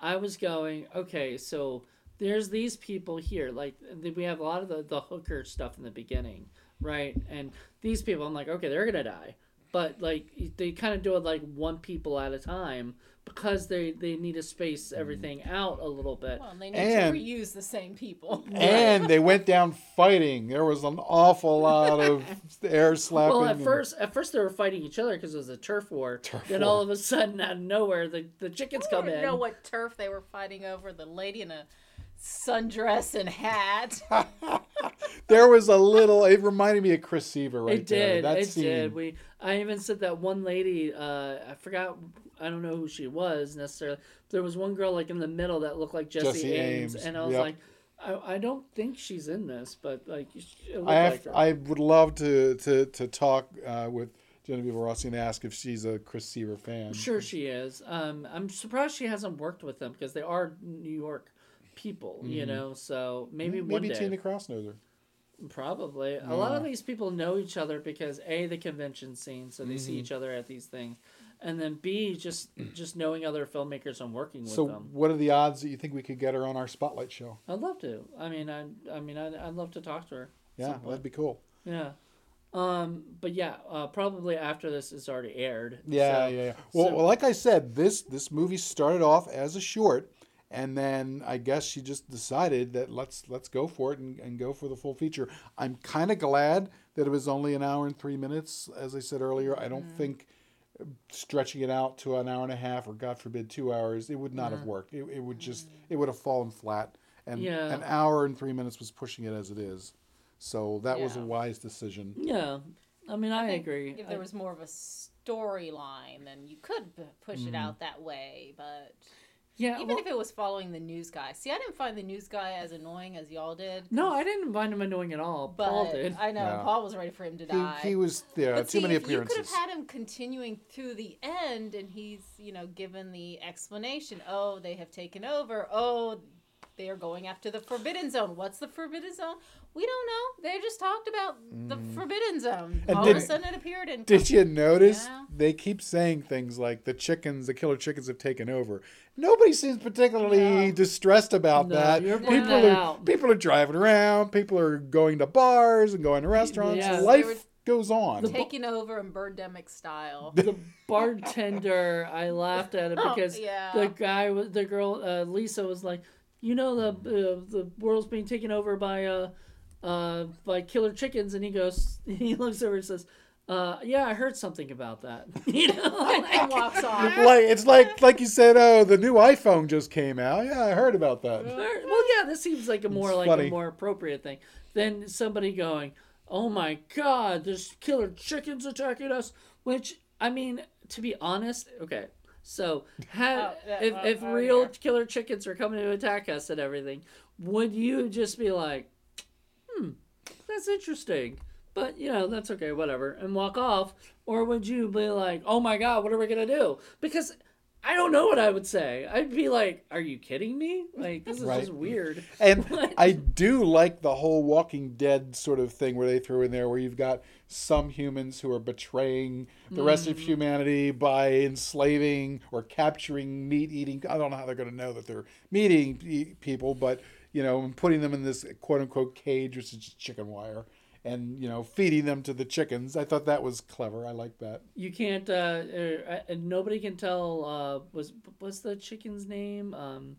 [0.00, 1.36] I was going okay.
[1.36, 1.84] So
[2.18, 3.50] there's these people here.
[3.50, 3.76] Like
[4.14, 6.46] we have a lot of the the hooker stuff in the beginning,
[6.80, 7.16] right?
[7.28, 9.36] And these people, I'm like, okay, they're gonna die.
[9.72, 10.26] But like
[10.56, 12.94] they kind of do it like one people at a time
[13.26, 16.40] because they they need to space everything out a little bit.
[16.40, 18.44] Well, they need And- to reuse the same people.
[18.52, 20.46] And they went down fighting.
[20.48, 22.24] There was an awful lot of
[22.62, 23.36] air slapping.
[23.36, 25.56] Well, at and- first, at first they were fighting each other because it was a
[25.56, 26.18] turf war.
[26.22, 26.70] Turf then war.
[26.70, 29.22] all of a sudden, out of nowhere, the, the chickens I come don't in.
[29.22, 30.92] know what turf they were fighting over.
[30.92, 31.64] The lady in a
[32.22, 34.00] sundress and hat.
[35.28, 36.24] there was a little.
[36.24, 38.14] It reminded me of Chris Seaver right it there.
[38.14, 38.24] did.
[38.24, 38.64] That it scene.
[38.64, 38.94] did.
[38.94, 39.16] We.
[39.40, 40.94] I even said that one lady.
[40.94, 41.98] Uh, I forgot.
[42.40, 43.98] I don't know who she was necessarily.
[44.30, 47.04] There was one girl like in the middle that looked like Jesse, Jesse Ames, Ames,
[47.06, 47.40] and I was yep.
[47.42, 47.56] like,
[47.98, 50.28] I, I don't think she's in this, but like,
[50.86, 51.34] I have, like.
[51.34, 54.10] I would love to to to talk uh, with
[54.44, 56.92] Genevieve Rossi and ask if she's a Chris Seaver fan.
[56.92, 57.82] Sure she is.
[57.86, 61.32] Um, I'm surprised she hasn't worked with them because they are New York
[61.74, 62.74] people, you know.
[62.74, 63.82] So maybe one Mm-hmm.
[63.82, 64.00] Maybe day.
[64.00, 64.76] Tina Cross knows her.
[65.50, 66.16] Probably.
[66.16, 69.76] A lot of these people know each other because A, the convention scene, so they
[69.76, 70.00] see Mm-hmm.
[70.00, 70.96] each other at these things.
[71.42, 74.88] And then B, just just knowing other filmmakers and working with So, them.
[74.92, 77.38] what are the odds that you think we could get her on our spotlight show?
[77.46, 78.08] I'd love to.
[78.18, 80.28] I mean, I I mean, I'd, I'd love to talk to her.
[80.56, 81.40] Yeah, that'd be cool.
[81.64, 81.90] Yeah.
[82.54, 85.80] Um, but yeah, uh, probably after this is already aired.
[85.86, 86.52] Yeah, So- yeah, yeah.
[86.72, 90.10] Well, so- well, like I said, this this movie started off as a short,
[90.50, 94.38] and then I guess she just decided that let's let's go for it and, and
[94.38, 95.28] go for the full feature.
[95.58, 99.00] I'm kind of glad that it was only an hour and three minutes, as I
[99.00, 99.58] said earlier.
[99.60, 99.96] I don't Mm-hmm.
[99.98, 100.26] think
[101.10, 104.14] stretching it out to an hour and a half or God forbid two hours, it
[104.18, 104.58] would not Mm-hmm.
[104.58, 104.92] have worked.
[104.94, 106.96] It, it would just it would have fallen flat.
[107.26, 107.72] And Yeah.
[107.74, 109.94] an hour and three minutes was pushing it as it is.
[110.38, 112.14] So that was a wise decision.
[112.16, 112.58] Yeah.
[113.08, 113.94] I mean, I, think agree.
[113.98, 117.78] If I- there was more of a storyline, then you could p- push it out
[117.80, 118.54] that way.
[118.56, 118.94] But
[119.56, 122.02] yeah, even well- if it was following the news guy, see, I didn't find the
[122.02, 123.84] news guy as annoying as y'all did.
[123.90, 125.48] no, I didn't find him annoying at all.
[125.56, 126.16] but Paul did.
[126.20, 126.62] I know Yeah.
[126.62, 127.78] Paul was ready for him to die.
[127.82, 130.60] He, he was yeah, But too see, many if You could have had him continuing
[130.70, 134.22] through the end, and he's you know given the explanation.
[134.28, 135.68] Oh, they have taken over.
[135.72, 136.20] Oh,
[136.76, 138.36] they are going after the Forbidden Zone.
[138.36, 139.36] What's the Forbidden Zone?
[139.74, 140.50] We don't know.
[140.50, 141.36] They just talked about
[141.68, 142.82] the Forbidden Zone.
[142.86, 144.04] And All did- of a sudden, it appeared in.
[144.04, 145.24] Did you notice Yeah.
[145.34, 148.82] they keep saying things like the chickens, the killer chickens have taken over?
[149.16, 150.70] Nobody seems particularly No.
[150.72, 152.02] distressed about No, that.
[152.02, 153.04] you're people that are out.
[153.06, 154.30] people are driving around.
[154.30, 156.78] People are going to bars and going to restaurants.
[156.78, 157.00] Yeah.
[157.00, 158.22] Life goes on.
[158.24, 160.32] taking over in Birdemic style.
[160.36, 160.54] the
[160.86, 163.72] bartender, I laughed at it Oh, because yeah.
[163.74, 166.02] the guy, was the girl, uh, Lisa was like,
[166.46, 169.30] you know, the uh, the world's being taken over by uh,
[169.82, 173.04] uh, by killer chickens, and he goes, he looks over and says,
[173.48, 175.26] uh, yeah, I heard something about that.
[175.46, 177.16] you know, like, walks off.
[177.18, 180.44] like it's like like you said, oh, the new iPhone just came out.
[180.44, 181.44] Yeah, I heard about that.
[181.44, 183.48] well, yeah, this seems like a more It's like funny.
[183.48, 184.38] a more appropriate thing
[184.74, 185.92] than somebody going,
[186.28, 189.32] "Oh my God, there's killer chickens attacking us."
[189.64, 192.06] Which I mean, to be honest, okay.
[192.48, 194.68] So, ha- Oh, yeah, if, oh, if oh, real yeah.
[194.68, 197.02] killer chickens are coming to attack us and everything,
[197.40, 198.88] would you just be like,
[199.68, 199.90] "Hmm,
[200.46, 201.38] that's interesting,"
[201.74, 203.94] but you know, that's okay, whatever, and walk off,
[204.26, 207.32] or would you be like, "Oh my God, what are we gonna do?" Because
[207.82, 209.06] I don't know what I would say.
[209.10, 210.86] I'd be like, "Are you kidding me?
[210.96, 211.58] Like this is Right.
[211.60, 212.94] just weird." And What?
[212.96, 216.68] I do like the whole Walking Dead sort of thing where they throw in there
[216.68, 220.10] where you've got some humans who are betraying the rest Mm.
[220.10, 224.02] of humanity by enslaving or capturing meat eating.
[224.08, 227.00] I don't know how they're going to know that they're meat eating people, but
[227.32, 230.64] you know, and putting them in this quote unquote cage, which is just chicken wire,
[231.04, 232.96] and you know, feeding them to the chickens.
[232.96, 234.06] I thought that was clever.
[234.06, 234.62] I like that.
[234.74, 235.28] You can't.
[235.28, 235.62] Uh,
[236.08, 237.44] uh, nobody can tell.
[237.44, 239.72] Uh, was what's the chicken's name?
[239.74, 240.16] Um,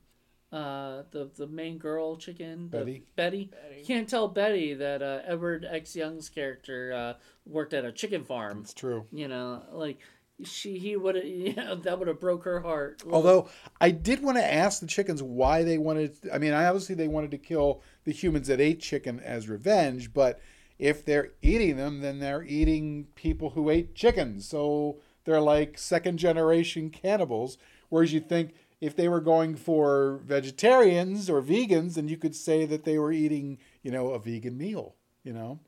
[0.52, 2.70] uh, the the main girl chicken.
[2.70, 3.04] the- Betty?
[3.16, 3.52] Betty.
[3.78, 7.14] You can't tell Betty that uh, Edward X Young's character uh,
[7.46, 8.60] worked at a chicken farm.
[8.62, 9.06] It's true.
[9.12, 10.00] You know, like
[10.44, 11.26] she he would have.
[11.48, 13.04] You know, that would have broke her heart.
[13.10, 13.50] Although
[13.82, 16.16] I did want to ask the chickens why they wanted.
[16.32, 20.40] I mean, obviously they wanted to kill the humans that ate chicken as revenge, but
[20.80, 24.48] if they're eating them, then they're eating people who ate chickens.
[24.48, 27.58] So they're like second generation cannibals.
[27.90, 32.66] Whereas you think if they were going for vegetarians or vegans, then you could say
[32.66, 34.96] that they were eating, you know, a vegan meal.
[35.24, 35.60] You know,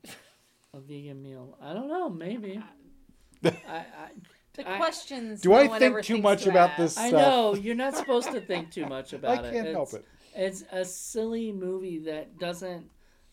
[0.72, 1.58] a vegan meal.
[1.60, 2.08] I don't know.
[2.08, 2.62] Maybe.
[3.44, 3.84] I, I
[4.54, 5.40] The I- questions.
[5.42, 6.78] do no I one think ever too much to about ask.
[6.78, 6.98] this?
[6.98, 9.48] I know you're not supposed to think too much about it.
[9.48, 10.04] I can't help it.
[10.34, 12.88] It's a silly movie that doesn't.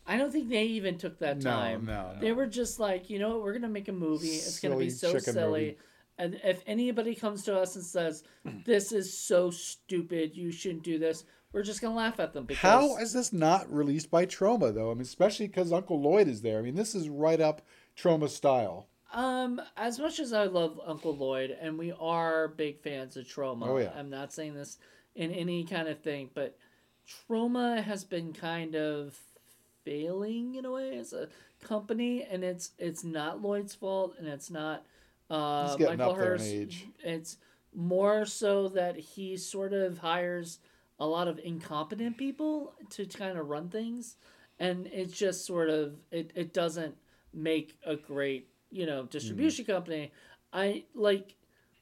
[0.06, 1.86] I don't think they even took that time.
[1.86, 2.20] no, no.
[2.20, 4.28] They were just like, you know what, we're gonna make a movie.
[4.30, 5.62] It's gonna be so silly.
[5.66, 5.78] movie.
[6.18, 8.24] And if anybody comes to us and says,
[8.66, 12.62] "This is so stupid, you shouldn't do this," we're just gonna laugh at them because
[12.62, 14.92] How is this not released by Troma though?
[14.92, 16.60] I mean, especially because Uncle Lloyd is there.
[16.60, 17.62] I mean, this is right up
[17.96, 18.88] Troma style.
[19.14, 23.68] Um, as much as I love Uncle Lloyd, and we are big fans of Troma,
[23.68, 23.94] Oh, yeah.
[23.96, 24.78] I'm not saying this
[25.16, 26.58] in any kind of thing, but
[27.08, 29.18] Troma has been kind of
[29.86, 31.30] failing in a way as a
[31.64, 34.86] company, and it's it's not Lloyd's fault, and it's not
[35.30, 36.86] uh, He's getting Michael up there in age.
[37.04, 37.38] It's
[37.76, 40.60] more so that he sort of hires
[41.00, 44.16] a lot of incompetent people to kind of run things,
[44.60, 46.96] and it's just sort of it, it doesn't
[47.34, 49.68] make a great you know distribution Mm.
[49.68, 50.12] company.
[50.54, 51.36] I like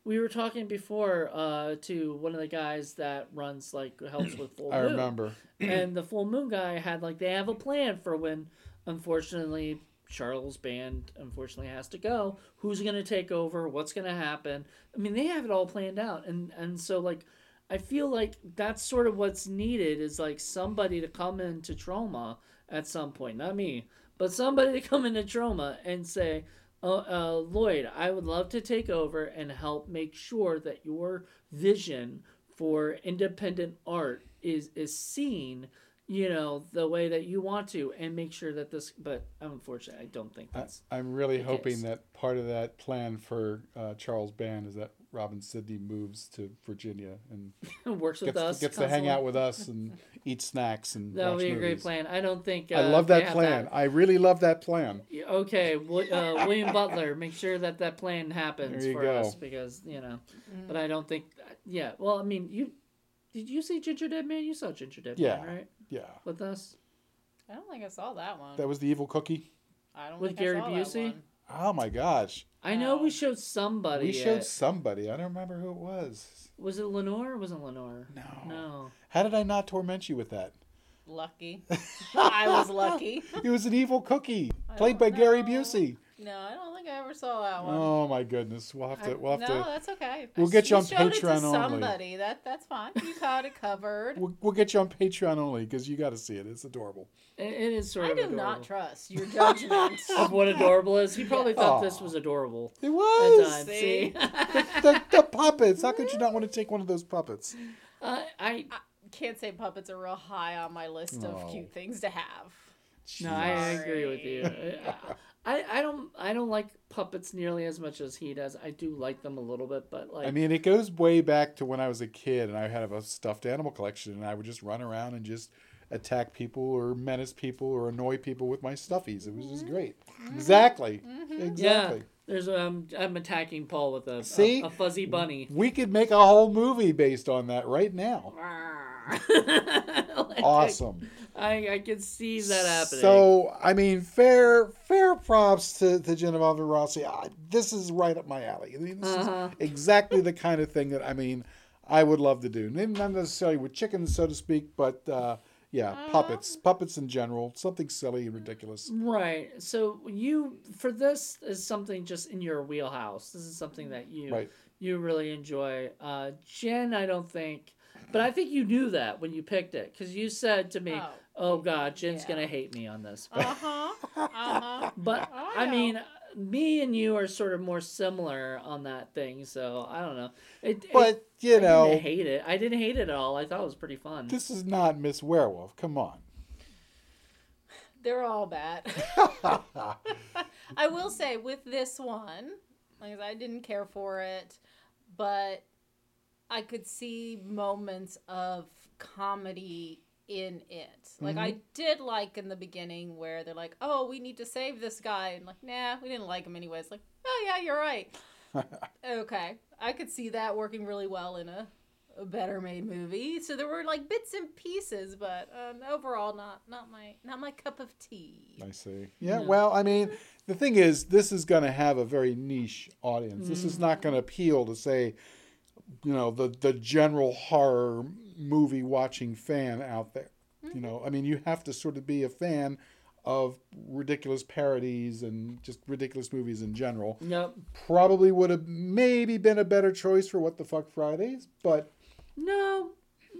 [0.03, 4.55] we were talking before uh, to one of the guys that runs like helps with
[4.57, 4.73] Full moon.
[4.73, 5.31] I remember.
[5.59, 8.47] and the full moon guy had like they have a plan for when
[8.85, 9.79] unfortunately
[10.09, 12.37] charles band unfortunately has to go.
[12.57, 13.67] Who's going to take over?
[13.67, 14.65] What's going to happen?
[14.93, 16.27] I mean they have it all planned out.
[16.27, 17.25] And and so like
[17.69, 22.37] i feel like that's sort of what's needed is like somebody to come into Troma
[22.69, 23.37] at some point.
[23.37, 23.87] Not me
[24.17, 26.45] but somebody to come into Troma and say
[26.83, 31.25] uh, uh, Lloyd, I would love to take over and help make sure that your
[31.51, 32.23] vision
[32.55, 35.67] for independent art is is seen,
[36.07, 38.91] you know, the way that you want to, and make sure that this.
[38.91, 41.83] But unfortunately, I don't think that's I'm really the hoping case.
[41.83, 46.51] that part of that plan for uh, Charles Band is that Robin Sydney moves to
[46.65, 48.59] Virginia and works with gets, us.
[48.59, 51.81] gets to hang out with us and eat snacks and That would be a great
[51.81, 52.05] plan.
[52.05, 52.71] I don't think.
[52.71, 53.67] Uh, I love that have plan.
[53.71, 55.01] I really love that plan.
[55.27, 59.17] Okay, uh, William Butler, make sure that that plan happens for go.
[59.21, 60.19] us because you know.
[60.67, 61.25] But I don't think.
[61.65, 62.73] Yeah, well, I mean, you
[63.35, 64.45] did you see Ginger Dead Man?
[64.45, 65.37] You saw Ginger Dead Yeah.
[65.37, 65.67] Man, right?
[65.89, 66.75] Yeah, With us.
[67.49, 68.57] I don't think I saw that one.
[68.57, 69.51] that was the evil cookie.
[69.93, 70.93] I don't With think Gary I saw Busey?
[70.93, 71.23] That one.
[71.67, 72.47] Oh my gosh.
[72.63, 73.03] I know Oh.
[73.03, 74.07] we showed somebody.
[74.07, 74.45] We showed it.
[74.45, 75.11] somebody.
[75.11, 76.49] I don't remember who it was.
[76.57, 77.33] Was it Lenore?
[77.33, 78.07] Or wasn't Lenore?
[78.15, 78.23] No.
[78.47, 78.91] No.
[79.09, 80.53] How did I not torment you with that?
[81.05, 81.63] Lucky.
[82.15, 83.21] I was lucky.
[83.43, 85.49] He was an evil cookie, played by don't Gary know.
[85.49, 85.97] Busey.
[86.17, 87.75] No, I don't think I ever saw that one.
[87.75, 88.73] Oh my goodness.
[88.73, 89.15] We'll have to.
[89.15, 89.63] We'll have no, to.
[89.67, 90.27] that's okay.
[90.37, 91.51] we'll get you on showed it to Patreon only.
[91.59, 92.15] somebody.
[92.15, 92.91] That that's fine.
[92.95, 94.17] You got it covered.
[94.17, 96.47] We'll, we'll get you on Patreon only because you got to see it.
[96.47, 97.09] It's adorable.
[97.37, 98.43] It, it is sort I of do adorable.
[98.43, 99.99] not trust your judgment.
[100.17, 101.13] of what adorable is.
[101.15, 102.73] He probably thought this was adorable.
[102.81, 103.67] It was times.
[103.67, 103.73] See?
[103.73, 104.09] See,
[104.81, 105.81] the, the puppets.
[105.81, 107.57] How could you not want to take one of those puppets?
[108.01, 108.67] uh, I
[109.11, 111.31] Can't say puppets are real high on my list No.
[111.31, 112.53] of cute things to have.
[113.19, 114.49] no, I agree with you.
[115.45, 118.57] I, I don't I don't like puppets nearly as much as he does.
[118.63, 121.55] I do like them a little bit, but like I mean, it goes way back
[121.57, 124.33] to when I was a kid and I had a stuffed animal collection, and I
[124.33, 125.51] would just run around and just
[125.91, 129.27] attack people or menace people or annoy people with my stuffies.
[129.27, 129.73] It was just mm-hmm.
[129.73, 129.95] great.
[129.99, 130.35] Mm-hmm.
[130.35, 131.01] Exactly.
[131.05, 131.41] Mm-hmm.
[131.43, 131.97] Exactly.
[131.97, 134.61] yeah, there's um I'm attacking Paul with a, a- See?
[134.61, 135.47] a, fuzzy bunny.
[135.51, 138.33] We could make a whole movie based on that right now.
[140.15, 141.09] Like, Awesome.
[141.37, 143.01] I I can see that happening.
[143.01, 147.03] So, I mean, fair fair props to, to Genevieve Rossi.
[147.05, 148.75] Ah, this is right up my alley.
[148.75, 149.49] I mean, this Uh-huh.
[149.49, 151.45] is exactly the kind of thing that, I mean,
[151.87, 152.69] I would love to do.
[152.69, 155.37] Maybe not necessarily with chickens, so to speak, but uh,
[155.71, 156.11] yeah, Uh-huh.
[156.11, 156.55] puppets.
[156.55, 157.51] Puppets in general.
[157.55, 158.89] Something silly and ridiculous.
[158.93, 159.61] Right.
[159.61, 163.31] So you for this is something just in your wheelhouse.
[163.31, 164.51] This is something that you Right.
[164.79, 165.89] you really enjoy.
[165.99, 167.73] Uh, Jenn, I don't think,
[168.11, 170.93] but I think you knew that when you picked it because you said to me,
[170.93, 171.09] Oh.
[171.35, 172.27] "Oh, God, Jenn's Yeah.
[172.35, 173.93] gonna hate me on this." Uh huh.
[174.15, 174.91] Uh huh.
[174.97, 175.99] But I I mean,
[176.35, 179.45] me and you are sort of more similar on that thing.
[179.45, 180.31] So I don't know.
[180.61, 182.43] It, it- But, you I know, didn't hate it.
[182.45, 183.37] I didn't hate it at all.
[183.37, 184.27] I thought it was pretty fun.
[184.27, 185.75] this is not Miss Werewolf.
[185.75, 186.19] Come on.
[188.03, 188.83] They're all bad.
[190.77, 192.51] I will say with this one,
[193.01, 194.57] like I didn't care for it,
[195.17, 195.63] but
[196.49, 198.65] I could see moments of
[198.99, 201.09] comedy in it.
[201.21, 204.81] Like I did like in the beginning where they're like, "Oh, we need to save
[204.81, 208.15] this guy," and like, "Nah, we didn't like him anyways." Like, "Oh yeah, you're right."
[209.09, 211.67] okay, I could see that working really well in a,
[212.17, 213.39] a better made movie.
[213.39, 217.51] So there were like bits and pieces, but um, overall, not not my not my
[217.51, 218.59] cup of tea.
[218.65, 219.07] I see.
[219.19, 220.09] Yeah, well, I mean,
[220.47, 223.47] the thing is, this is going to have a very niche audience.
[223.47, 225.15] This is not going to appeal to, say,
[226.03, 228.05] you know, the, the general horror
[228.37, 230.29] movie watching fan out there.
[230.73, 232.79] You know, I mean, you have to sort of be a fan
[233.23, 237.17] of ridiculous parodies and just ridiculous movies in general.
[237.21, 237.53] Yep.
[237.87, 241.91] Probably would have maybe been a better choice for What the Fuck Fridays, but
[242.35, 242.91] No,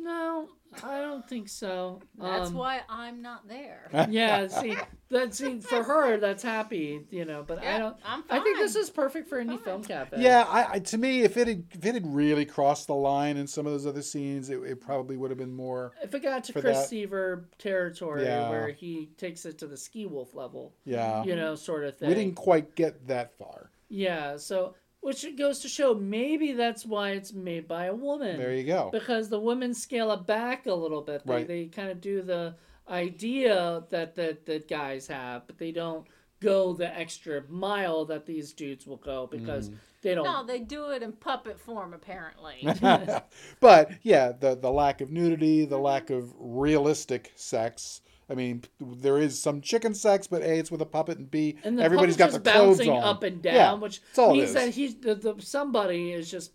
[0.02, 0.50] no,
[0.84, 2.02] I don't think so.
[2.18, 3.90] That's Um, why I'm not there.
[4.10, 4.76] yeah, see,
[5.10, 7.44] that see for her that's happy, you know.
[7.48, 7.96] But I don't.
[8.06, 8.40] I'm fine.
[8.42, 10.18] I think this is perfect for indie film cafe.
[10.20, 13.38] yeah, I, I to me, if it had if it had really crossed the line
[13.38, 15.94] in some of those other scenes, it, it probably would have been more.
[16.04, 18.50] If it got to Chris that- Seaver territory Yeah.
[18.50, 22.10] where he takes it to the ski wolf level, Yeah, you know, sort of thing.
[22.10, 23.72] we didn't quite get that far.
[23.88, 24.76] Yeah, so
[25.06, 28.38] which goes to show maybe that's why it's made by a woman.
[28.38, 28.90] There you go.
[28.92, 31.26] because the women scale it back a little bit.
[31.26, 31.48] They, Right.
[31.48, 32.56] they kind of do the
[32.90, 36.08] idea that, that that guys have, but they don't
[36.42, 39.76] go the extra mile that these dudes will go because Mm.
[40.02, 40.26] they don't.
[40.26, 42.68] No, they do it in puppet form, apparently.
[43.60, 48.02] but yeah, the the lack of nudity, the lack of realistic sex.
[48.30, 51.58] I mean, there is some chicken sex, but A, it's with a puppet, and B,
[51.64, 53.04] and the everybody's got just clothes bouncing on.
[53.04, 56.52] up and down, Yeah, which all means that he's the, the somebody is just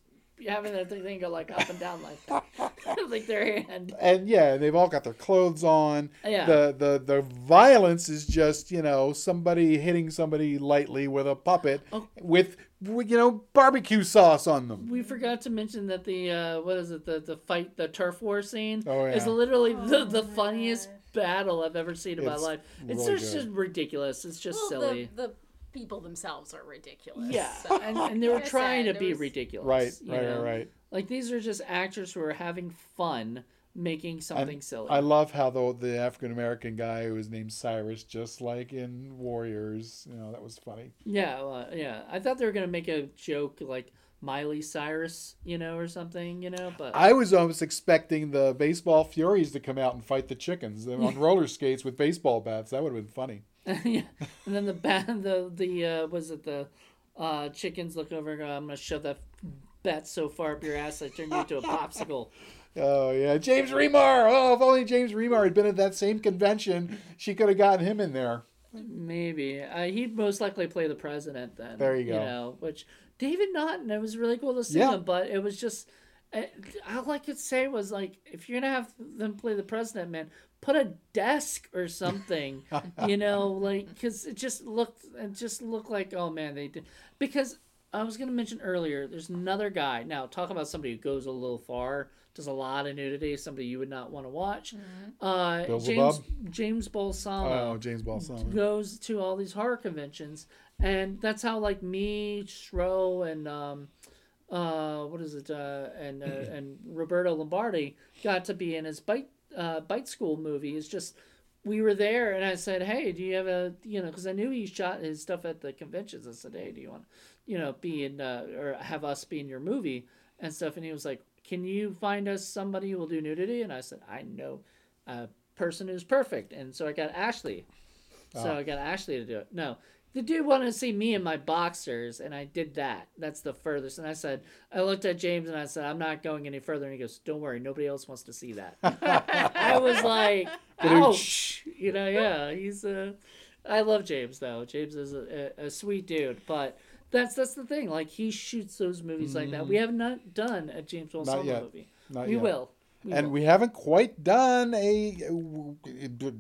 [0.49, 2.45] having that thing go like up and down like that,
[3.11, 3.95] like their hand.
[4.01, 6.11] and yeah, they've all got their clothes on.
[6.25, 6.47] Yeah.
[6.47, 11.83] The the the violence is just you know somebody hitting somebody lightly with a puppet
[11.93, 12.09] Oh.
[12.23, 14.89] with you know barbecue sauce on them.
[14.89, 18.23] We forgot to mention that the uh, what is it the the fight the turf
[18.23, 19.31] war scene Oh, is yeah.
[19.33, 22.61] literally the, the funniest battle I've ever seen in my It's life.
[22.89, 23.43] It's really just, good.
[23.45, 24.25] just ridiculous.
[24.25, 25.11] It's just well, silly.
[25.17, 25.35] the, the
[25.73, 27.31] people themselves are ridiculous.
[27.33, 29.67] yeah, so- and, and they were Like I trying said, to there be was- ridiculous.
[29.67, 30.43] Right, you right, know?
[30.43, 30.71] right, right.
[30.91, 33.45] Like these are just actors who are having fun
[33.77, 34.89] making something silly.
[34.91, 39.17] I love how the the African American guy who was named Cyrus, just like in
[39.17, 40.91] Warriors, you know, that was funny.
[41.05, 42.03] yeah, uh, yeah.
[42.11, 46.43] I thought they were gonna make a joke like Miley Cyrus, you know, or something,
[46.43, 50.29] you know, but I was almost expecting the baseball furies to come out and fight
[50.29, 52.71] the chickens on roller skates with baseball bats.
[52.71, 53.43] That would have been funny.
[53.85, 54.03] yeah.
[54.47, 56.69] And then the bat, the the uh, was it the
[57.17, 59.19] uh, chickens look over and go, "I'm gonna shove that
[59.83, 62.29] bat so far up your ass I turn you into a popsicle."
[62.77, 64.29] Oh yeah, James Remar.
[64.31, 67.85] Oh, if only James Remar had been at that same convention, she could have gotten
[67.85, 68.45] him in there.
[68.73, 71.79] Maybe uh, he'd most likely play the president then.
[71.79, 72.13] There you go.
[72.13, 72.87] You know, which
[73.21, 73.91] David Naughton.
[73.91, 74.95] It was really cool to see Yeah.
[74.95, 75.89] him, but it was just
[76.33, 76.43] uh,
[76.97, 80.31] all I could say was like, if you're gonna have them play the president, man,
[80.61, 82.63] put a desk or something.
[83.07, 86.87] you know, like because it just looked it just looked like oh man they did
[87.19, 87.59] because
[87.93, 89.07] I was gonna mention earlier.
[89.07, 90.27] There's another guy now.
[90.27, 92.09] Talk about somebody who goes a little far.
[92.35, 93.37] Does a lot of nudity.
[93.37, 94.75] Somebody you would not want to watch.
[95.21, 96.25] Uh, James Beelzebub?
[96.51, 98.43] James Balsamo Oh, James Balsamo.
[98.45, 100.47] goes to all these horror conventions,
[100.79, 103.89] and that's how like me, Shro, and um,
[104.51, 109.01] uh, what is it, uh, and uh, and Roberto Lombardi got to be in his
[109.01, 110.77] bite uh, bite school movie.
[110.77, 111.17] It's just
[111.65, 114.33] we were there, and I said, hey, do you have a you know because I
[114.33, 116.27] knew he shot his stuff at the conventions.
[116.27, 117.05] I said, hey, do you want
[117.47, 120.07] you know be in uh, or have us be in your movie
[120.39, 120.77] and stuff?
[120.77, 123.63] And he was like, can you find us somebody who will do nudity?
[123.63, 124.61] And I said, I know
[125.09, 125.27] a
[125.57, 127.67] person who's perfect, and so I got Ashley.
[128.33, 129.49] So I got Ashley to do it.
[129.51, 129.77] No,
[130.13, 133.09] the dude wanted to see me in my boxers, and I did that.
[133.19, 133.99] That's the furthest.
[133.99, 134.43] And I said,
[134.73, 136.85] I looked at James and I said, I'm not going any further.
[136.85, 138.77] And he goes, Don't worry, nobody else wants to see that.
[138.85, 140.49] I was like,
[140.79, 141.65] ouch.
[141.77, 143.15] You know, yeah, he's Uh,
[143.69, 144.65] I love James though.
[144.65, 146.79] James is a, a, a sweet dude, but.
[147.11, 147.91] That's that's the thing.
[147.91, 149.67] Like he shoots those movies like that.
[149.67, 151.63] We have not done a James Wilson yet.
[151.65, 151.89] movie.
[152.09, 152.43] Not we yet.
[152.43, 152.71] will.
[153.05, 153.33] We and will.
[153.33, 155.17] we haven't quite done a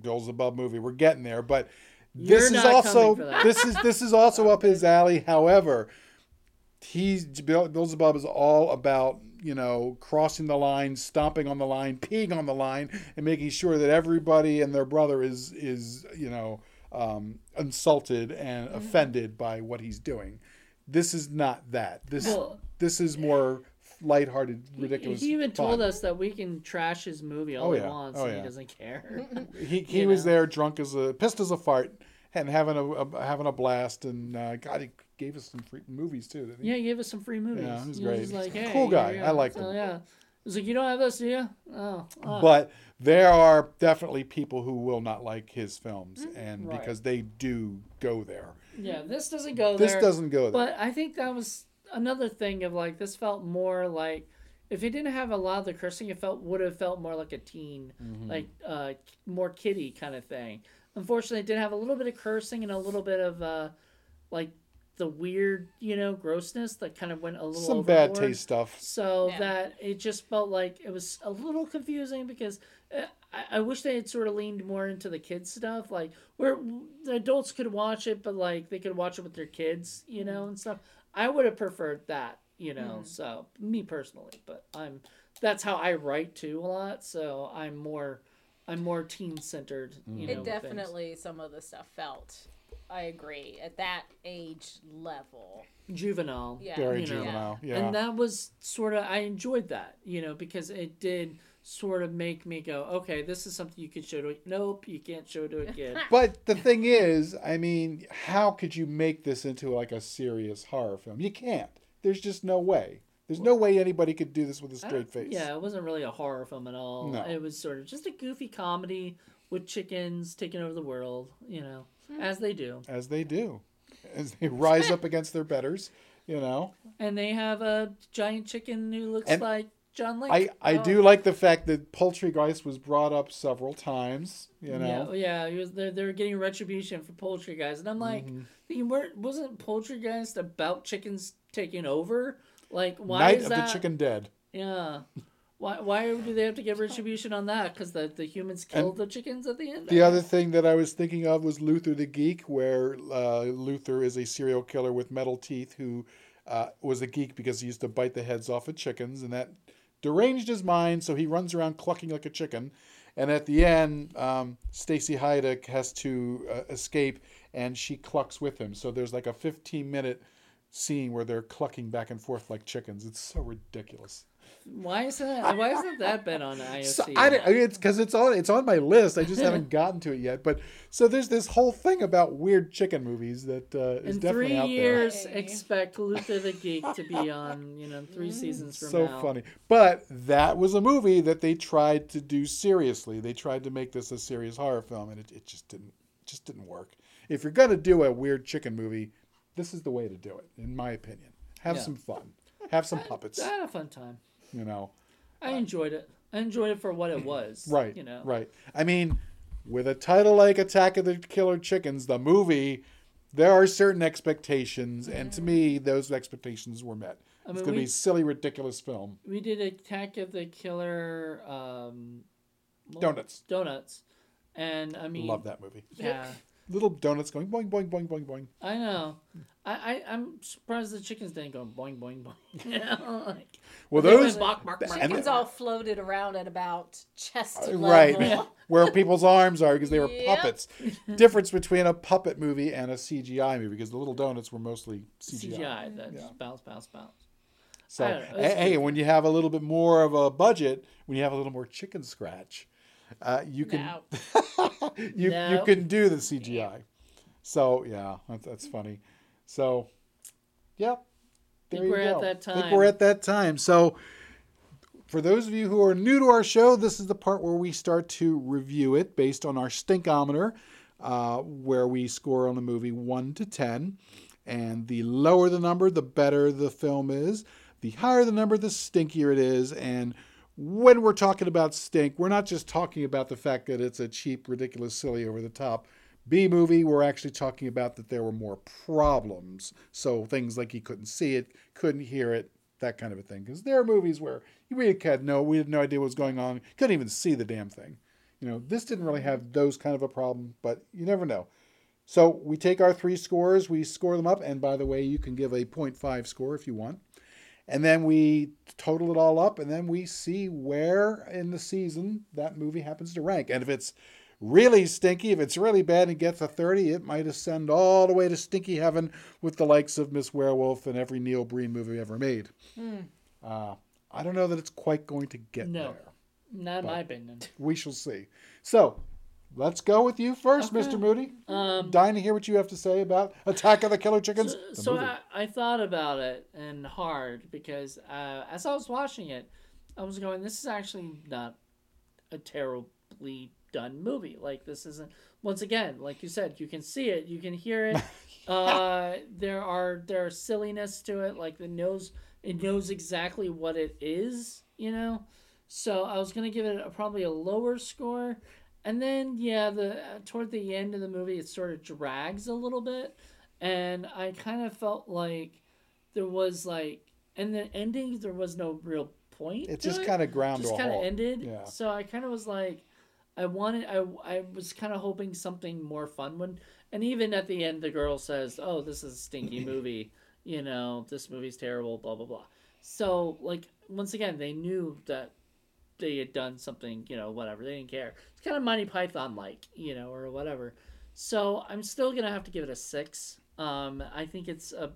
[0.02, 0.78] Beelzebub movie.
[0.78, 1.68] We're getting there, but
[2.14, 3.42] this is You're not also coming for that.
[3.44, 5.20] this is this is also up his alley.
[5.26, 5.88] However,
[6.80, 11.96] he's Beel- Beelzebub is all about you know crossing the line, stomping on the line,
[11.96, 16.30] peeing on the line, and making sure that everybody and their brother is is you
[16.30, 16.60] know
[16.92, 18.76] um, insulted and Mm-hmm.
[18.78, 20.40] offended by what he's doing.
[20.90, 22.06] This is not that.
[22.08, 23.62] This Well- this is eh, more
[24.02, 25.20] lighthearted, ridiculous.
[25.20, 25.66] He even fun.
[25.66, 28.38] told us that we can trash his movie all Oh, he wants, Oh, and yeah.
[28.40, 29.26] he doesn't care.
[29.58, 30.32] he he you was know.
[30.32, 31.92] there drunk as a pissed as a fart
[32.34, 35.82] and having a, a having a blast and uh, God he gave us some free
[35.88, 36.46] movies too.
[36.46, 36.68] Didn't he?
[36.70, 37.64] yeah, he gave us some free movies.
[37.64, 38.20] Yeah, he was He great.
[38.20, 39.20] just like, a hey, cool guy.
[39.22, 39.32] I go.
[39.34, 39.74] liked So, him.
[39.76, 39.98] Yeah,
[40.44, 41.48] he's like, you don't have this, do you?
[41.74, 42.40] Oh, oh.
[42.40, 46.38] But there are definitely people who will not like his films, mm-hmm.
[46.38, 46.80] and Right.
[46.80, 48.54] because they do go there.
[48.78, 50.00] Yeah, this doesn't go This there.
[50.00, 50.52] doesn't go there.
[50.52, 54.28] But I think that was another thing of like this felt more like
[54.70, 57.14] if it didn't have a lot of the cursing, it felt would have felt more
[57.16, 58.28] like a teen, Mm-hmm.
[58.30, 58.92] like uh,
[59.26, 60.62] more kiddie kind of thing.
[60.94, 63.68] Unfortunately, it did have a little bit of cursing and a little bit of uh,
[64.30, 64.50] like
[64.96, 68.76] the weird, you know, grossness that kind of went a little Some bad taste stuff.
[68.80, 69.38] So Yeah.
[69.38, 72.60] that it just felt like it was a little confusing because
[72.96, 73.02] uh,
[73.32, 76.56] I, I wish they had sort of leaned more into the kids stuff, like where
[77.04, 80.24] the adults could watch it, but like they could watch it with their kids, you
[80.24, 80.78] know, and stuff.
[81.14, 82.98] I would have preferred that, you know.
[82.98, 83.04] Mm-hmm.
[83.04, 85.00] So me personally, but I'm
[85.40, 87.04] that's how I write too a lot.
[87.04, 88.22] So I'm more
[88.68, 89.94] I'm more teen centered.
[90.06, 90.26] You mm-hmm.
[90.26, 90.62] know, It with things.
[90.62, 92.46] definitely some of the stuff felt.
[92.88, 95.64] I agree at that age level.
[95.92, 96.58] juvenile.
[96.60, 96.76] Yeah.
[96.76, 97.14] Very you know.
[97.14, 97.58] juvenile.
[97.62, 97.76] Yeah.
[97.76, 102.12] And that was sort of I enjoyed that, you know, because it did sort of
[102.12, 104.34] make me go, okay, this is something you could show to.
[104.46, 105.96] Nope, you can't show to a kid.
[106.10, 110.64] But the thing is, I mean, how could you make this into like a serious
[110.64, 111.20] horror film?
[111.20, 111.70] You can't.
[112.02, 113.00] There's just no way.
[113.28, 115.28] There's no way anybody could do this with a uh, straight face.
[115.30, 117.08] Yeah, it wasn't really a horror film at all.
[117.08, 117.24] No.
[117.24, 119.18] It was sort of just a goofy comedy
[119.50, 122.20] with chickens taking over the world, you know, hmm.
[122.20, 122.82] as they do.
[122.88, 123.60] As they do.
[124.14, 125.90] As they rise up against their betters,
[126.26, 126.72] you know.
[126.98, 129.68] And they have a giant chicken who looks And like
[130.00, 130.32] John Lake.
[130.32, 130.82] I, I Oh.
[130.82, 135.12] do like the fact that Poultrygeist was brought up several times, you Yeah, know.
[135.12, 135.72] yeah, he was.
[135.72, 138.42] They're, they're getting retribution for Poultrygeist, and I'm like, Mm-hmm.
[138.68, 142.38] you weren't wasn't Poultrygeist about chickens taking over?
[142.70, 143.66] Like, why Night is of that?
[143.66, 144.30] the Chicken Dead.
[144.54, 145.00] Yeah,
[145.58, 147.74] why why do they have to get retribution on that?
[147.74, 149.86] Because the the humans killed the chickens at the end.
[149.88, 154.02] The other thing that I was thinking of was Luther the Geek, where uh, Luther
[154.02, 156.06] is a serial killer with metal teeth who
[156.46, 159.32] uh, was a geek because he used to bite the heads off of chickens, and
[159.32, 159.50] that
[160.02, 162.70] deranged his mind, so he runs around clucking like a chicken.
[163.16, 167.20] And at the end, um, Stacy Hyde has to uh, escape,
[167.52, 168.74] and she clucks with him.
[168.74, 170.22] So there's like a 15 minute
[170.70, 173.04] scene where they're clucking back and forth like chickens.
[173.04, 174.24] It's so ridiculous.
[174.64, 176.84] Why isn't that, why hasn't that been on IOC?
[176.84, 179.18] So I, it's because it's on it's on my list.
[179.18, 180.42] I just haven't gotten to it yet.
[180.42, 184.48] But so there's this whole thing about weird chicken movies that uh, is in definitely
[184.48, 185.38] three out years, Hey.
[185.40, 188.90] expect Luther the Geek to be on, you know, three seasons there.
[188.90, 189.20] from So now.
[189.22, 189.42] funny.
[189.68, 193.20] But that was a movie that they tried to do seriously.
[193.20, 195.92] They tried to make this a serious horror film, and it, it just didn't
[196.26, 196.94] just didn't work.
[197.28, 199.10] If you're gonna do a weird chicken movie,
[199.56, 201.32] this is the way to do it, in my opinion.
[201.60, 201.82] Have Yeah.
[201.82, 202.32] some fun.
[202.70, 203.40] Have some puppets.
[203.40, 204.18] I had a fun time.
[204.52, 204.90] You know.
[205.42, 206.08] I enjoyed it.
[206.32, 207.66] I enjoyed it for what it was.
[207.70, 207.96] Right.
[207.96, 208.20] You know.
[208.24, 208.50] Right.
[208.74, 209.18] I mean,
[209.66, 212.84] with a title like Attack of the Killer Chickens, the movie,
[213.32, 217.18] there are certain expectations, and to me, those expectations were met.
[217.46, 219.18] I it's going to be a silly, ridiculous film.
[219.26, 222.20] We did Attack of the Killer um,
[222.98, 223.42] Donuts.
[223.48, 224.02] Donuts,
[224.56, 225.84] and I mean, Love that movie.
[225.94, 226.26] Yeah,
[226.70, 228.46] Little donuts going boing, boing, boing, boing, boing.
[228.62, 229.16] I know.
[229.66, 232.64] I, I I'm surprised the chickens didn't go boing boing boing.
[232.64, 233.58] You know, like
[233.90, 234.36] Well, those.
[234.36, 234.98] bark, bark, bark.
[235.02, 237.90] and Chickens all floated around at about chest uh, level.
[237.90, 240.26] Right, where people's arms are because they were Yep.
[240.26, 240.68] puppets.
[241.16, 245.02] Difference between a puppet movie and a CGI movie because the little donuts were mostly
[245.20, 245.58] CGI.
[245.58, 246.14] CGI that mm-hmm.
[246.16, 246.20] Yeah.
[246.22, 247.12] just bounce bounce bounce.
[247.88, 251.16] So, know, hey, hey, when you have a little bit more of a budget, when
[251.18, 252.68] you have a little more chicken scratch,
[253.22, 254.92] uh, you can No.
[254.96, 256.82] you you can do the CGI.
[257.42, 259.00] So yeah, that's, that's funny.
[259.46, 259.88] So,
[260.76, 261.02] yep.
[261.70, 262.20] There you we're at go.
[262.20, 262.88] that I think we're time.
[262.88, 263.58] at that time.
[263.58, 263.96] So,
[265.06, 267.54] for those of you who are new to our show, this is the part where
[267.54, 270.52] we start to review it based on our stinkometer,
[271.00, 273.98] uh, where we score on a movie one to ten,
[274.46, 277.44] and the lower the number, the better the film is.
[277.80, 280.14] The higher the number, the stinkier it is, and
[280.56, 284.08] when we're talking about stink, we're not just talking about the fact that it's a
[284.08, 285.86] cheap, ridiculous, silly, over the top
[286.28, 286.84] B movie.
[286.84, 289.72] We're actually talking about that there were more problems.
[289.92, 293.42] So things like he couldn't see it, couldn't hear it, that kind of a thing.
[293.42, 296.38] Because there are movies where really had no, we had no idea what was going
[296.38, 297.96] on, couldn't even see the damn thing.
[298.40, 301.46] You know, this didn't really have those kind of a problem, but you never know.
[302.06, 305.18] So we take our three scores, we score them up, and by the way, you
[305.18, 306.98] can give a 0.5 score if you want.
[307.70, 312.24] And then we total it all up, and then we see where in the season
[312.34, 313.48] that movie happens to rank.
[313.48, 313.92] And if it's
[314.40, 318.12] really stinky, if it's really bad and gets a 30, it might ascend all the
[318.12, 322.00] way to stinky heaven with the likes of Miss Werewolf and every Neil Breen movie
[322.00, 322.48] ever made.
[323.44, 323.74] Uh,
[324.10, 325.92] I don't know that it's quite going to get No.
[325.92, 326.12] there.
[326.52, 327.38] Not in my opinion.
[327.58, 328.26] We shall see.
[328.62, 329.00] So
[329.54, 330.86] let's go with you first, Okay.
[330.86, 330.98] Mr.
[330.98, 331.32] Moody.
[331.48, 334.56] Um, Dying to hear what you have to say about Attack of the Killer Chickens.
[334.72, 334.98] So, so.
[334.98, 339.50] I, I thought about it and hard because uh, as I was watching it,
[339.96, 341.56] I was going, "This is actually not
[342.32, 344.36] a terribly done movie.
[344.40, 345.10] Like this isn't.
[345.42, 348.02] Once again, like you said, you can see it, you can hear it.
[348.48, 351.36] uh, there are there's silliness to it.
[351.36, 354.62] Like the knows it knows exactly what it is.
[354.76, 355.24] You know.
[355.72, 358.38] So I was gonna give it a, probably a lower score,
[358.84, 362.46] and then yeah, the uh, toward the end of the movie, it sort of drags
[362.46, 363.16] a little bit,
[363.60, 365.62] and I kind of felt like
[366.14, 367.06] there was like,
[367.36, 369.68] and the ending there was no real point.
[369.68, 371.42] It just kind of ground just kind of ended.
[371.42, 371.64] Yeah.
[371.64, 372.84] So I kind of was like,
[373.36, 376.60] I wanted, I I was kind of hoping something more fun would,
[376.92, 380.12] and even at the end, the girl says, "Oh, this is a stinky movie.
[380.44, 382.44] You know, this movie's terrible." Blah blah blah.
[382.80, 385.32] So like once again, they knew that
[386.00, 387.62] they had done something, you know, whatever.
[387.62, 388.14] They didn't care.
[388.32, 390.74] It's kind of Monty Python like, you know, or whatever.
[391.14, 393.40] So I'm still gonna have to give it a six.
[393.58, 394.92] Um, I think it's a,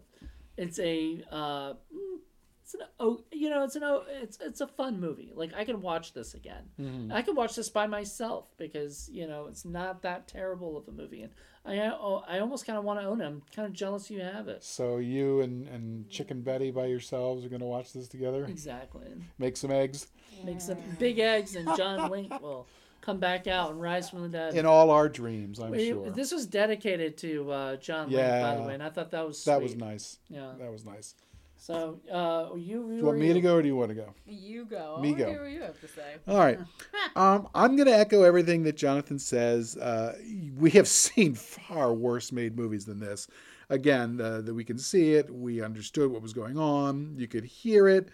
[0.56, 2.18] it's a, uh, mm,
[2.62, 5.32] it's an oh, you know, it's an oh, it's it's a fun movie.
[5.34, 6.64] Like I can watch this again.
[7.12, 10.92] I could watch this by myself because you know it's not that terrible of a
[10.92, 11.32] movie, and
[11.66, 13.26] I oh, I almost kind of want to own it.
[13.26, 14.62] I'm kind of jealous you have it.
[14.62, 18.44] So you and, and Chicken Betty by yourselves are going to watch this together?
[18.44, 19.06] Exactly.
[19.38, 20.08] Make some eggs?
[20.44, 22.66] Make some big eggs, and John Wink will
[23.00, 24.54] come back out and rise from the dead.
[24.54, 26.10] In all our dreams, I'm Wait, sure.
[26.10, 29.42] This was dedicated to uh, John Wink, by the way, and I thought that was
[29.44, 30.18] that was nice.
[30.28, 30.52] Yeah.
[30.58, 31.14] That was nice.
[31.64, 34.12] So, uh, you, Do you want me to go or do you want to go?
[34.26, 34.98] You go.
[35.00, 35.30] Me I wanna go.
[35.30, 36.16] hear what you have to say.
[36.28, 36.58] All right.
[37.16, 39.76] Um, I'm going to echo everything that Jonathan says.
[39.76, 40.16] Uh,
[40.58, 43.28] we have seen far worse made movies than this.
[43.70, 45.32] Again, uh, that we can see it.
[45.32, 47.14] We understood what was going on.
[47.16, 48.08] You could hear it.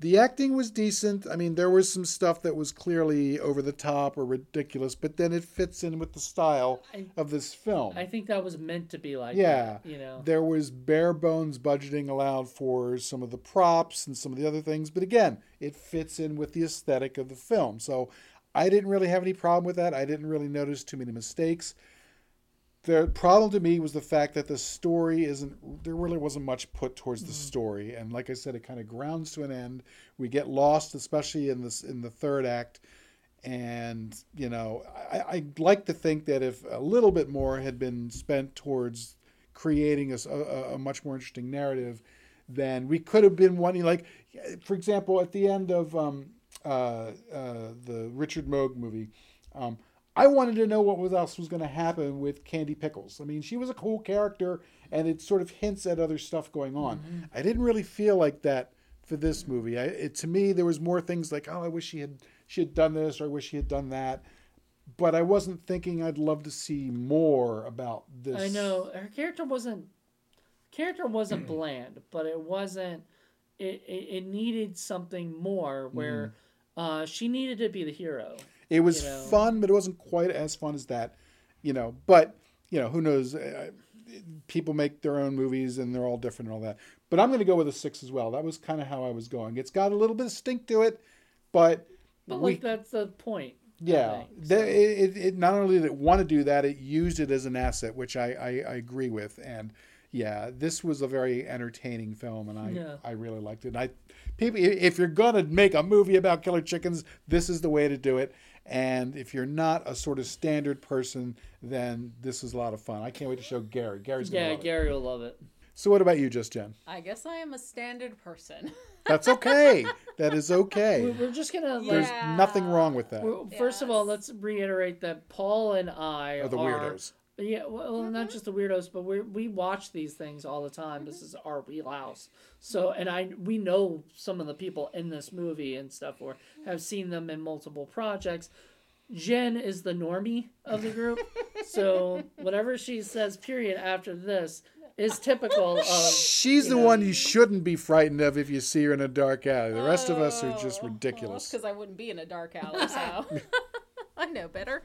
[0.00, 1.26] The acting was decent.
[1.30, 5.16] I mean, there was some stuff that was clearly over the top or ridiculous, but
[5.16, 7.96] then it fits in with the style I- of this film.
[7.96, 9.78] I think that was meant to be like Yeah.
[9.82, 10.20] that, you know.
[10.24, 14.46] There was bare bones budgeting allowed for some of the props and some of the
[14.46, 17.78] other things, but again, it fits in with the aesthetic of the film.
[17.78, 18.08] So
[18.54, 19.94] I didn't really have any problem with that.
[19.94, 21.74] I didn't really notice too many mistakes.
[22.84, 26.70] The problem to me was the fact that the story isn't, there really wasn't much
[26.74, 27.94] put towards the story.
[27.94, 29.82] And like I said, it kind of grounds to an end.
[30.18, 32.80] We get lost, especially in this, in the third act.
[33.42, 37.78] And, you know, I, I'd like to think that if a little bit more had
[37.78, 39.16] been spent towards
[39.54, 42.02] creating a much more interesting narrative,
[42.50, 44.04] then we could have been wanting Like,
[44.62, 46.26] for example, at the end of um,
[46.64, 49.08] uh, uh, the Richard Moog movie,
[49.54, 49.78] um,
[50.16, 53.20] I wanted to know what was else was going to happen with Candy Pickles.
[53.20, 54.60] I mean, she was a cool character,
[54.92, 57.28] and it sort of hints at other stuff going on.
[57.34, 59.76] I didn't really feel like that for this movie.
[59.78, 62.60] I, it, to me, there was more things like, oh, I wish she had she
[62.60, 64.22] had done this, or I wish she had done that.
[64.96, 68.40] but I wasn't thinking I'd love to see more about this.
[68.40, 69.86] I know her character wasn't
[70.70, 73.02] character wasn't bland, but it wasn't.
[73.58, 76.34] It, it, it needed something more where
[76.76, 78.36] uh, she needed to be the hero.
[78.70, 79.26] It was you know.
[79.30, 81.14] fun, but it wasn't quite as fun as that,
[81.62, 81.94] you know.
[82.06, 82.36] But
[82.70, 83.34] you know, who knows?
[83.34, 83.70] Uh,
[84.46, 86.78] People make their own movies, and they're all different and all that.
[87.10, 88.30] But I'm going to go with a six as well.
[88.30, 89.56] That was kind of how I was going.
[89.56, 91.00] It's got a little bit of stink to it,
[91.50, 91.88] but
[92.28, 93.54] But we, like that's the point.
[93.80, 97.18] Yeah, think, it, it, it not only did it want to do that, it used
[97.18, 99.40] it as an asset, which I, I, I agree with.
[99.44, 99.72] And
[100.12, 102.96] yeah, this was a very entertaining film, and I Yeah.
[103.04, 103.68] I really liked it.
[103.68, 103.90] And I
[104.36, 107.96] people, if you're gonna make a movie about killer chickens, this is the way to
[107.96, 108.32] do it.
[108.66, 112.80] And if you're not a sort of standard person, then this is a lot of
[112.80, 113.02] fun.
[113.02, 113.98] I can't wait to show Gary.
[114.00, 114.62] Gary's gonna Yeah, love it.
[114.62, 115.38] Gary will love it.
[115.76, 116.74] So what about you, Just Jenn?
[116.86, 118.70] I guess I am a standard person.
[119.06, 119.84] That's okay.
[120.18, 121.02] that is okay.
[121.02, 122.36] We're, we're just gonna like, There's Yeah.
[122.36, 123.22] nothing wrong with that.
[123.22, 127.12] Well, First of all, let's reiterate that Paul and I Are the weirdos.
[127.36, 128.32] Yeah, well, not mm-hmm.
[128.32, 131.04] just the weirdos, but we we watch these things all the time.
[131.04, 131.24] This mm-hmm.
[131.24, 132.28] is our wheelhouse.
[132.60, 136.34] So, and I we know some of the people in this movie and stuff, or
[136.34, 136.70] mm-hmm.
[136.70, 138.50] have seen them in multiple projects.
[139.12, 141.18] Jenn is the normie of the group,
[141.66, 144.62] so whatever she says, period, after this
[144.96, 146.12] is typical of.
[146.12, 146.82] She's the know.
[146.82, 149.72] one you shouldn't be frightened of if you see her in a dark alley.
[149.72, 151.50] The rest of us are just oh, ridiculous.
[151.50, 153.26] because I wouldn't be in a dark alley, so
[154.16, 154.82] I know better.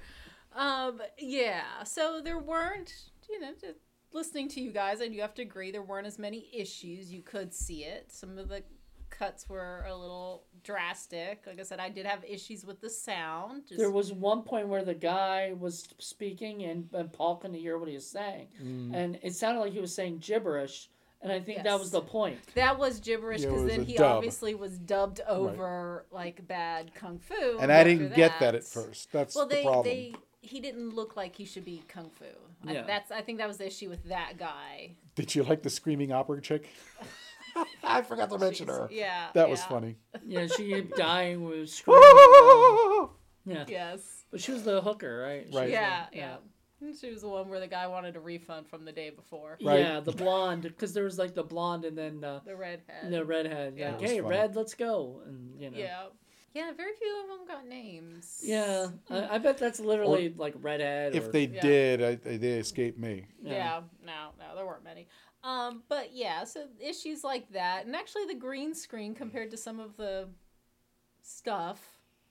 [0.55, 2.93] Um, yeah, so there weren't,
[3.29, 3.79] you know, just
[4.11, 7.11] listening to you guys, and you have to agree there weren't as many issues.
[7.11, 8.11] You could see it.
[8.11, 8.63] Some of the
[9.11, 11.43] cuts were a little drastic.
[11.47, 13.63] Like I said, I did have issues with the sound.
[13.67, 17.77] Just, There was one point where the guy was speaking and, and Paul couldn't hear
[17.77, 18.95] what he was saying, Mm.
[18.95, 20.89] and it sounded like he was saying gibberish,
[21.21, 22.37] and I think that was the point.
[22.55, 24.17] that was gibberish because was then he dub.
[24.17, 27.57] obviously was dubbed over like bad kung fu.
[27.59, 29.11] And I didn't get that at first.
[29.11, 29.83] That's Well, the they problem.
[29.85, 32.25] they he didn't look like he should be kung fu.
[32.67, 34.95] I, that's I think that was the issue with that guy.
[35.15, 36.69] Did you like the screaming opera chick?
[37.83, 38.87] I forgot to mention her.
[38.91, 39.97] Yeah, That was funny.
[40.25, 42.03] Yeah, she kept dying with screaming.
[43.45, 44.23] yeah, Yes.
[44.31, 45.47] but she was the hooker, right?
[45.49, 45.63] She Right.
[45.65, 46.35] was Yeah, the- yeah.
[46.81, 49.57] And She was the one where the guy wanted a refund from the day before.
[49.61, 49.79] Right.
[49.81, 53.11] Yeah, the blonde, because there was like the blonde and then uh, The redhead.
[53.11, 53.73] the redhead.
[53.75, 53.89] Yeah.
[53.91, 54.29] Like, That hey, funny.
[54.37, 55.77] red, let's go, and you know.
[55.77, 56.03] Yeah.
[56.53, 58.41] Yeah, very few of them got names.
[58.43, 61.13] Yeah, I, I bet that's literally like redhead.
[61.13, 61.61] If or, If they Yeah.
[61.61, 63.25] did, I, they escaped me.
[63.43, 63.81] Yeah.
[64.05, 65.07] no, no, there weren't many.
[65.43, 69.79] Um, but yeah, so issues like that, and actually the green screen compared to some
[69.79, 70.27] of the
[71.21, 71.79] stuff,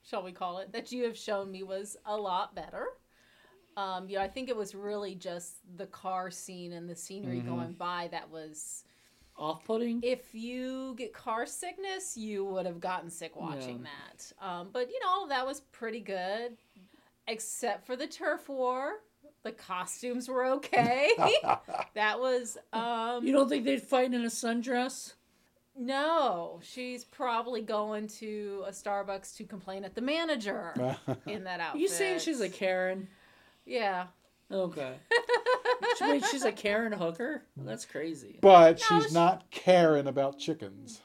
[0.03, 2.87] shall we call it, that you have shown me was a lot better.
[3.77, 7.39] Um, you know, I think it was really just the car scene and the scenery
[7.39, 7.49] Mm-hmm.
[7.49, 8.85] going by that was.
[9.39, 10.01] Off-putting.
[10.03, 14.32] If you get car sickness, you would have gotten sick watching that.
[14.45, 16.57] Um, but you know, that was pretty good,
[17.26, 18.95] except for the turf war.
[19.45, 21.11] The costumes were okay.
[21.95, 25.14] that was um You don't think they'd fight in a sundress?
[25.80, 26.59] no.
[26.62, 31.80] She's probably going to a Starbucks to complain at the manager in that outfit.
[31.80, 33.07] You saying she's a Karen?
[33.64, 34.07] yeah?
[34.51, 34.94] Okay.
[36.01, 37.42] Wait, she's a Karen hooker?
[37.57, 38.38] That's crazy.
[38.40, 41.01] But No, she's she- not caring about chickens.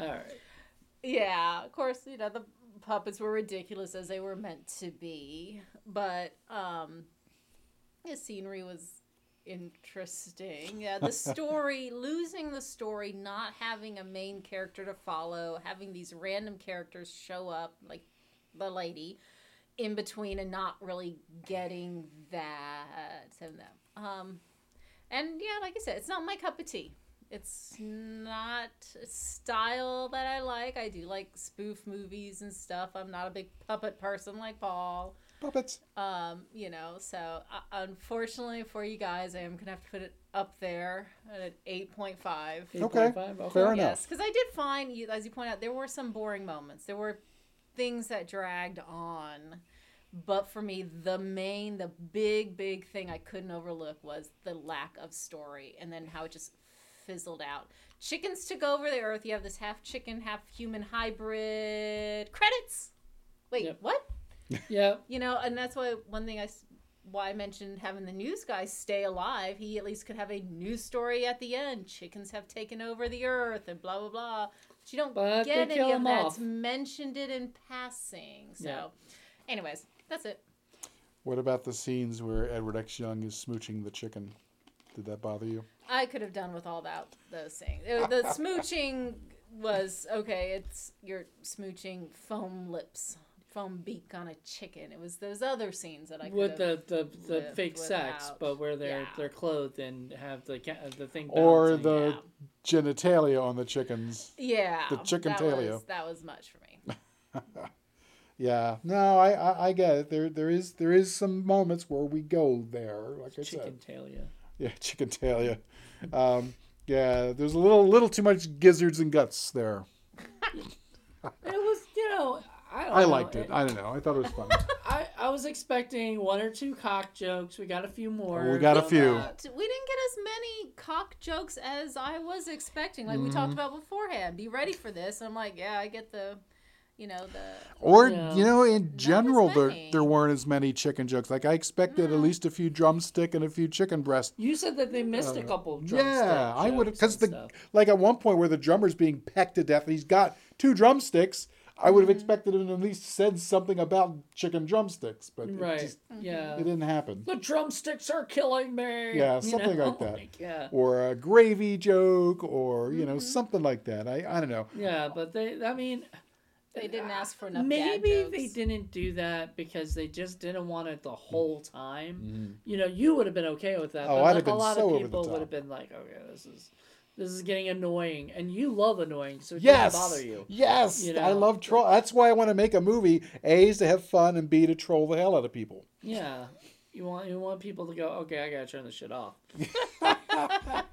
[0.00, 0.38] All right.
[1.02, 2.44] Yeah, of course, you know, the
[2.80, 7.04] puppets were ridiculous as they were meant to be, but um
[8.04, 9.02] the scenery was
[9.46, 10.80] interesting.
[10.80, 16.12] Yeah, the story, losing the story, not having a main character to follow, having these
[16.14, 18.02] random characters show up like
[18.58, 19.18] the lady
[19.78, 23.76] in between and not really getting that and that.
[23.96, 24.40] Um
[25.10, 26.94] and yeah, like I said, it's not my cup of tea.
[27.32, 28.70] It's not
[29.02, 30.76] a style that I like.
[30.76, 32.90] I do like spoof movies and stuff.
[32.94, 35.16] I'm not a big puppet person like Paul.
[35.40, 35.80] Puppets.
[35.96, 37.18] Um, you know, so
[37.50, 41.40] uh, unfortunately for you guys, I am gonna have to put it up there at
[41.40, 42.68] an eight point five.
[42.74, 43.40] Okay, 8.5?
[43.40, 43.50] Okay.
[43.50, 43.76] fair enough.
[43.78, 46.84] Yes, because I did find as you point out, there were some boring moments.
[46.84, 47.18] There were
[47.76, 49.56] things that dragged on,
[50.26, 54.96] but for me, the main, the big, big thing I couldn't overlook was the lack
[55.00, 56.52] of story, and then how it just
[57.06, 57.68] fizzled out.
[58.00, 59.24] Chickens took over the earth.
[59.24, 62.30] You have this half chicken, half human hybrid.
[62.32, 62.90] Credits.
[63.50, 63.78] Wait, Yep.
[63.80, 64.04] what?
[64.68, 64.96] Yeah.
[65.08, 66.48] You know, and that's why one thing I
[67.10, 69.56] why I mentioned having the news guy stay alive.
[69.58, 71.86] He at least could have a news story at the end.
[71.86, 74.46] Chickens have taken over the earth and blah blah blah.
[74.68, 76.24] But you don't But get any of that.
[76.26, 76.32] off.
[76.32, 78.50] It's mentioned it in passing.
[78.54, 78.88] So, Yeah.
[79.48, 80.42] anyways, that's it.
[81.24, 82.98] What about the scenes where Edward X.
[82.98, 84.32] Young is smooching the chicken?
[84.94, 85.64] Did that bother you?
[85.88, 87.84] I could have done with all that those things.
[87.86, 89.14] Uh, The smooching
[89.52, 90.52] was okay.
[90.52, 93.16] It's you're smooching foam lips
[93.52, 94.92] foam beak on a chicken.
[94.92, 97.78] It was those other scenes that I could with have- the the, the lived fake
[97.78, 98.38] sex, without.
[98.40, 99.06] but where they're Yeah.
[99.16, 100.58] they're clothed and have the
[100.98, 101.82] the thing Or balancing.
[101.82, 102.80] the yeah.
[102.82, 104.32] genitalia on the chickens.
[104.38, 105.72] yeah the chicken that talia.
[105.72, 106.96] was, that was much for me.
[108.38, 110.10] Yeah, no, I, I I get it.
[110.10, 113.80] There there is there is some moments where we go there, like I chicken said.
[113.80, 114.22] tail, yeah.
[114.58, 115.42] Yeah, chicken tail.
[115.42, 115.56] Yeah,
[116.12, 116.54] um,
[116.88, 117.32] yeah.
[117.32, 119.84] There's a little little too much gizzards and guts there.
[121.24, 122.40] It was, you know,
[122.74, 123.08] I don't I know.
[123.08, 123.48] liked it.
[123.50, 123.92] I don't know.
[123.94, 124.48] I thought it was fun.
[124.86, 127.58] I, I was expecting one or two cock jokes.
[127.58, 128.50] We got a few more.
[128.50, 129.14] We got a few.
[129.14, 129.44] that.
[129.44, 133.06] We didn't get as many cock jokes as I was expecting.
[133.06, 133.34] Like we Mm-hmm.
[133.34, 134.36] talked about beforehand.
[134.36, 135.20] Be ready for this.
[135.22, 136.38] I'm like, yeah, I get the,
[136.96, 137.40] you know, the.
[137.80, 138.34] Or Yeah.
[138.34, 141.30] you know, in general, there there weren't as many chicken jokes.
[141.30, 144.34] Like I expected at least a few drumstick and a few chicken breast.
[144.38, 145.78] You said that they missed a couple.
[145.80, 147.50] drumstick Uh, Yeah, I would jokes because the stuff.
[147.72, 150.74] like at one point where the drummer's being pecked to death, and he's got two
[150.74, 151.48] drumsticks.
[151.82, 155.58] I would have expected him to at least said something about chicken drumsticks, but it,
[155.58, 156.54] right, just, yeah.
[156.54, 157.24] it didn't happen.
[157.26, 159.16] The drumsticks are killing me.
[159.16, 159.88] Yeah, you something know?
[159.88, 160.18] like that.
[160.40, 163.18] yeah, Or a gravy joke, or you know mm-hmm.
[163.20, 164.06] something like that.
[164.06, 164.66] I I don't know.
[164.76, 165.62] yeah, but they.
[165.64, 166.04] I mean,
[166.74, 167.66] They didn't uh, ask for enough.
[167.66, 171.18] maybe dad they didn't do that because they just didn't want it the mm.
[171.18, 172.20] whole time.
[172.24, 172.52] Mm-hmm.
[172.64, 174.08] You know, you would have been okay with that.
[174.08, 175.32] Oh, but I'd like have been a lot so of over the people top.
[175.32, 176.70] would have been like, okay, this is
[177.16, 180.44] this is getting annoying, and you love annoying, so it Yes, doesn't bother you.
[180.48, 181.88] yes, You I love troll.
[181.90, 183.22] That's why I want to make a movie.
[183.44, 185.84] A is to have fun, and B to troll the hell out of people.
[186.02, 186.46] Yeah.
[186.92, 189.34] You want you want people to go, okay, I gotta turn this shit off.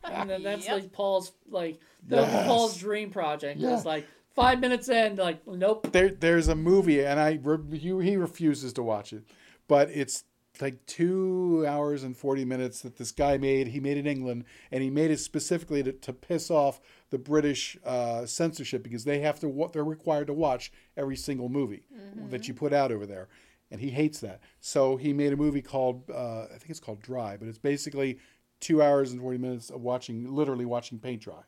[0.04, 0.74] and then that's Yep.
[0.82, 2.48] like Paul's like the Yes.
[2.48, 3.60] Paul's dream project.
[3.60, 3.76] Yeah.
[3.76, 5.90] It's like five minutes in, like nope.
[5.92, 9.24] There, there's a movie, and I re- he, he refuses to watch it,
[9.68, 10.24] but it's
[10.62, 13.68] like two hours and forty minutes that this guy made.
[13.68, 16.80] He made it in England, and he made it specifically to, to piss off
[17.10, 21.84] the British uh, censorship because they have to they're required to watch every single movie
[22.30, 23.28] that you put out over there,
[23.72, 24.42] and he hates that.
[24.60, 28.20] So he made a movie called uh, I think it's called Dry, but it's basically
[28.60, 31.42] two hours and forty minutes of watching, literally watching paint dry.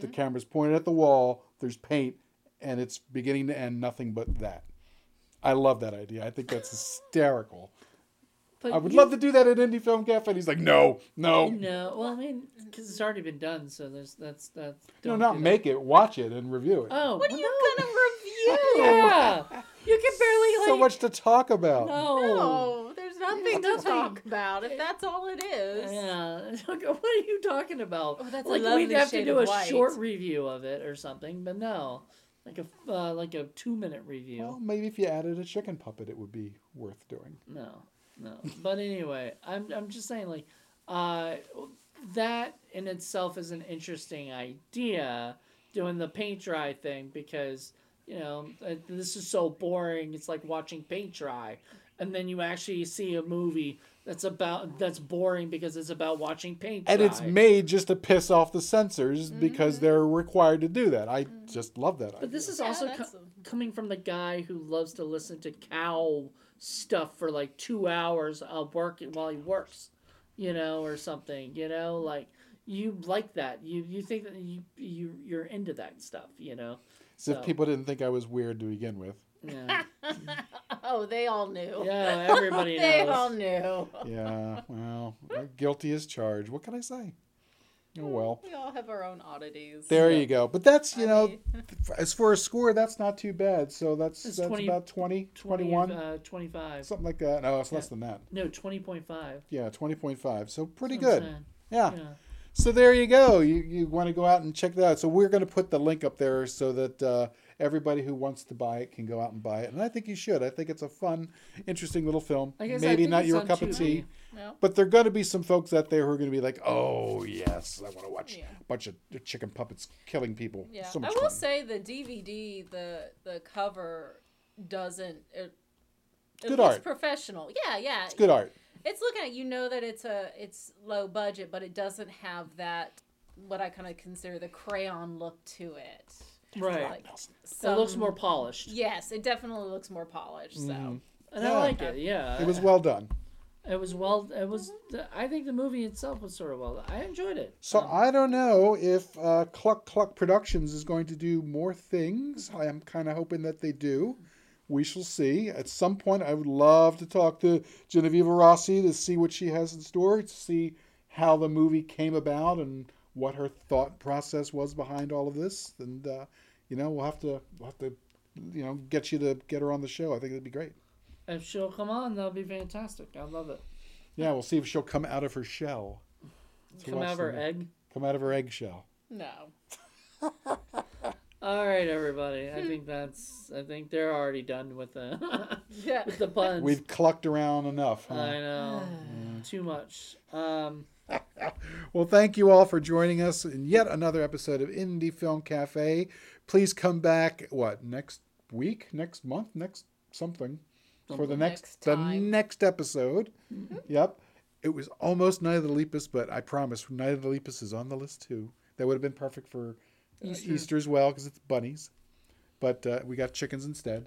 [0.00, 1.44] The camera's pointed at the wall.
[1.58, 2.16] There's paint,
[2.60, 4.64] and it's beginning to end nothing but that.
[5.42, 6.24] I love that idea.
[6.24, 7.70] I think that's hysterical.
[8.64, 10.24] But I would you- love to do that at Indie Film Cafe.
[10.30, 13.68] And he's like, no, no, no, No, well, I mean, because it's already been done,
[13.68, 14.86] so there's that's that's.
[15.02, 15.40] don't not that.
[15.40, 16.88] make it, watch it and review it.
[16.90, 17.82] Oh, What are you no.
[17.84, 18.58] gonna review?
[18.76, 20.66] Yeah, you can barely like.
[20.66, 21.86] so much to talk about.
[21.88, 22.18] No.
[22.20, 25.92] No, there's nothing to talk about if that's all it is.
[25.92, 26.40] Yeah.
[26.66, 28.18] what are you talking about?
[28.20, 29.68] Oh, that's like lovely we'd have to do a white.
[29.68, 32.02] short review of it or something, but no,
[32.46, 34.40] like a uh, like a two minute review.
[34.42, 37.36] Well, maybe if you added a chicken puppet, it would be worth doing.
[37.46, 37.82] No,
[38.18, 38.32] no.
[38.62, 40.46] But anyway, I'm I'm just saying like,
[40.88, 41.34] uh,
[42.14, 45.36] that in itself is an interesting idea,
[45.72, 47.72] doing the paint dry thing because
[48.06, 50.14] you know uh, this is so boring.
[50.14, 51.58] It's like watching paint dry,
[51.98, 56.54] and then you actually see a movie that's about that's boring because it's about watching
[56.56, 56.92] paint dry.
[56.94, 59.40] And it's made just to piss off the censors Mm-hmm.
[59.40, 61.08] because they're required to do that.
[61.08, 62.20] I just love that idea.
[62.20, 65.40] But this is Yeah, also that's co- coming from the guy who loves to listen
[65.40, 66.28] to cow
[66.64, 69.90] stuff for like two hours of work while he works,
[70.36, 71.54] you know, or something.
[71.54, 72.28] You know, like
[72.66, 73.60] you like that.
[73.62, 76.30] You you think that you you you're into that stuff.
[76.38, 76.78] You know.
[77.18, 79.16] As if people didn't think I was weird to begin with.
[79.42, 79.82] Yeah.
[80.86, 81.82] Oh, they all knew.
[81.82, 82.26] Yeah.
[82.28, 83.08] Everybody they knows.
[83.08, 83.88] all knew.
[84.04, 85.16] Yeah, well,
[85.56, 86.50] guilty as charged.
[86.50, 87.14] What can I say?
[88.00, 88.40] Oh well.
[88.42, 89.86] We all have our own oddities.
[89.86, 90.48] There you go.
[90.48, 91.38] But that's, you know, mean-
[91.98, 93.70] as for a score, that's not too bad.
[93.70, 96.86] So that's It's that's 20 about 20, 20, 21, uh, 25.
[96.86, 97.42] something like that.
[97.42, 98.20] No, it's less than that.
[98.32, 99.40] No, 20.5.
[99.50, 100.50] Yeah, 20.5.
[100.50, 101.22] So pretty That's what I'm good.
[101.30, 101.44] saying.
[101.70, 101.92] Yeah.
[101.94, 102.08] Yeah.
[102.56, 103.40] So there you go.
[103.40, 104.98] You you want to go out and check that out.
[105.00, 108.44] So we're going to put the link up there so that uh, everybody who wants
[108.44, 109.72] to buy it can go out and buy it.
[109.72, 110.40] And I think you should.
[110.40, 111.28] I think it's a fun,
[111.66, 112.54] interesting little film.
[112.60, 114.04] I guess I Maybe think not it's your on cup of Tubi.
[114.34, 114.40] Tea.
[114.40, 114.56] No.
[114.60, 116.40] But there are going to be some folks out there who are going to be
[116.40, 118.44] like, "Oh yes, I want to watch Yeah.
[118.60, 118.94] a bunch of
[119.24, 121.30] chicken puppets killing people." Yeah, so I will fun.
[121.30, 124.20] say the DVD, the the cover
[124.68, 125.18] doesn't.
[125.32, 125.52] It,
[126.42, 126.82] it good art.
[126.82, 127.50] professional.
[127.66, 128.04] Yeah, yeah.
[128.04, 128.52] It's good art.
[128.84, 132.48] It's looking at you know that it's a it's low budget, but it doesn't have
[132.56, 133.00] that
[133.48, 136.12] what I kind of consider the crayon look to it.
[136.56, 136.82] Right.
[136.88, 138.68] Like it looks more polished.
[138.68, 140.56] Yes, it definitely looks more polished.
[140.58, 140.96] So mm-hmm.
[141.32, 141.52] And Yeah.
[141.52, 141.96] I like it.
[141.98, 142.40] Yeah.
[142.40, 143.08] It was well done.
[143.66, 144.30] It was well.
[144.34, 144.72] It was.
[145.14, 146.84] I think the movie itself was sort of well.
[146.86, 147.56] I enjoyed it.
[147.60, 151.72] So Um, I don't know if uh, Cluck Cluck Productions is going to do more
[151.72, 152.50] things.
[152.54, 154.16] I am kind of hoping that they do.
[154.68, 155.48] We shall see.
[155.48, 159.48] At some point, I would love to talk to Genevieve Rossi to see what she
[159.48, 160.74] has in store, to see
[161.08, 165.74] how the movie came about and what her thought process was behind all of this.
[165.78, 166.26] And uh,
[166.68, 167.96] you know, we'll have to we'll have to
[168.52, 170.12] you know, get you to get her on the show.
[170.14, 170.72] I think it'd be great.
[171.26, 173.08] If she'll come on, that'll be fantastic.
[173.18, 173.60] I love it.
[174.16, 176.02] Yeah, we'll see if she'll come out of her shell.
[176.84, 177.66] To Come out of her the- egg.
[177.92, 178.86] Come out of her eggshell.
[179.10, 179.30] No.
[181.42, 182.50] All right, everybody.
[182.50, 183.50] I think that's.
[183.54, 186.04] I think they're already done with the Yeah.
[186.06, 186.62] with the puns.
[186.62, 188.06] We've clucked around enough.
[188.08, 188.14] Huh?
[188.14, 188.82] I know.
[189.44, 190.16] Too much.
[190.32, 190.86] Um,
[191.92, 196.08] Well, thank you all for joining us in yet another episode of Indie Film Cafe.
[196.46, 197.46] Please come back.
[197.50, 198.20] What next
[198.50, 198.88] week?
[198.92, 199.48] Next month?
[199.54, 200.58] Next something
[201.06, 203.30] for the next, Next the next episode.
[203.88, 204.18] Yep.
[204.62, 207.74] It was almost Night of the Lepus, but I promise Night of the Lepus is
[207.74, 208.50] on the list too.
[208.76, 209.76] That would have been perfect for
[210.22, 211.90] Easter, as well because it's bunnies.
[212.60, 214.06] But uh, we got chickens instead.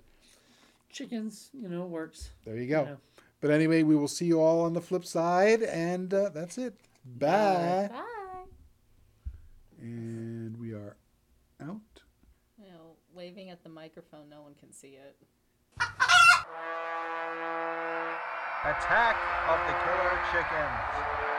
[0.92, 2.32] chickens, you know, works.
[2.44, 2.84] There you go.
[2.84, 2.96] Yeah.
[3.40, 6.74] But anyway, we will see you all on the flip side, and uh, that's it.
[7.06, 7.90] Bye.
[7.92, 8.02] Bye.
[9.80, 10.98] And we are
[11.62, 12.02] out.
[12.58, 15.18] You know, waving at the microphone, no one can see it.
[18.68, 19.18] Attack
[19.48, 21.37] of the Killer Chickens.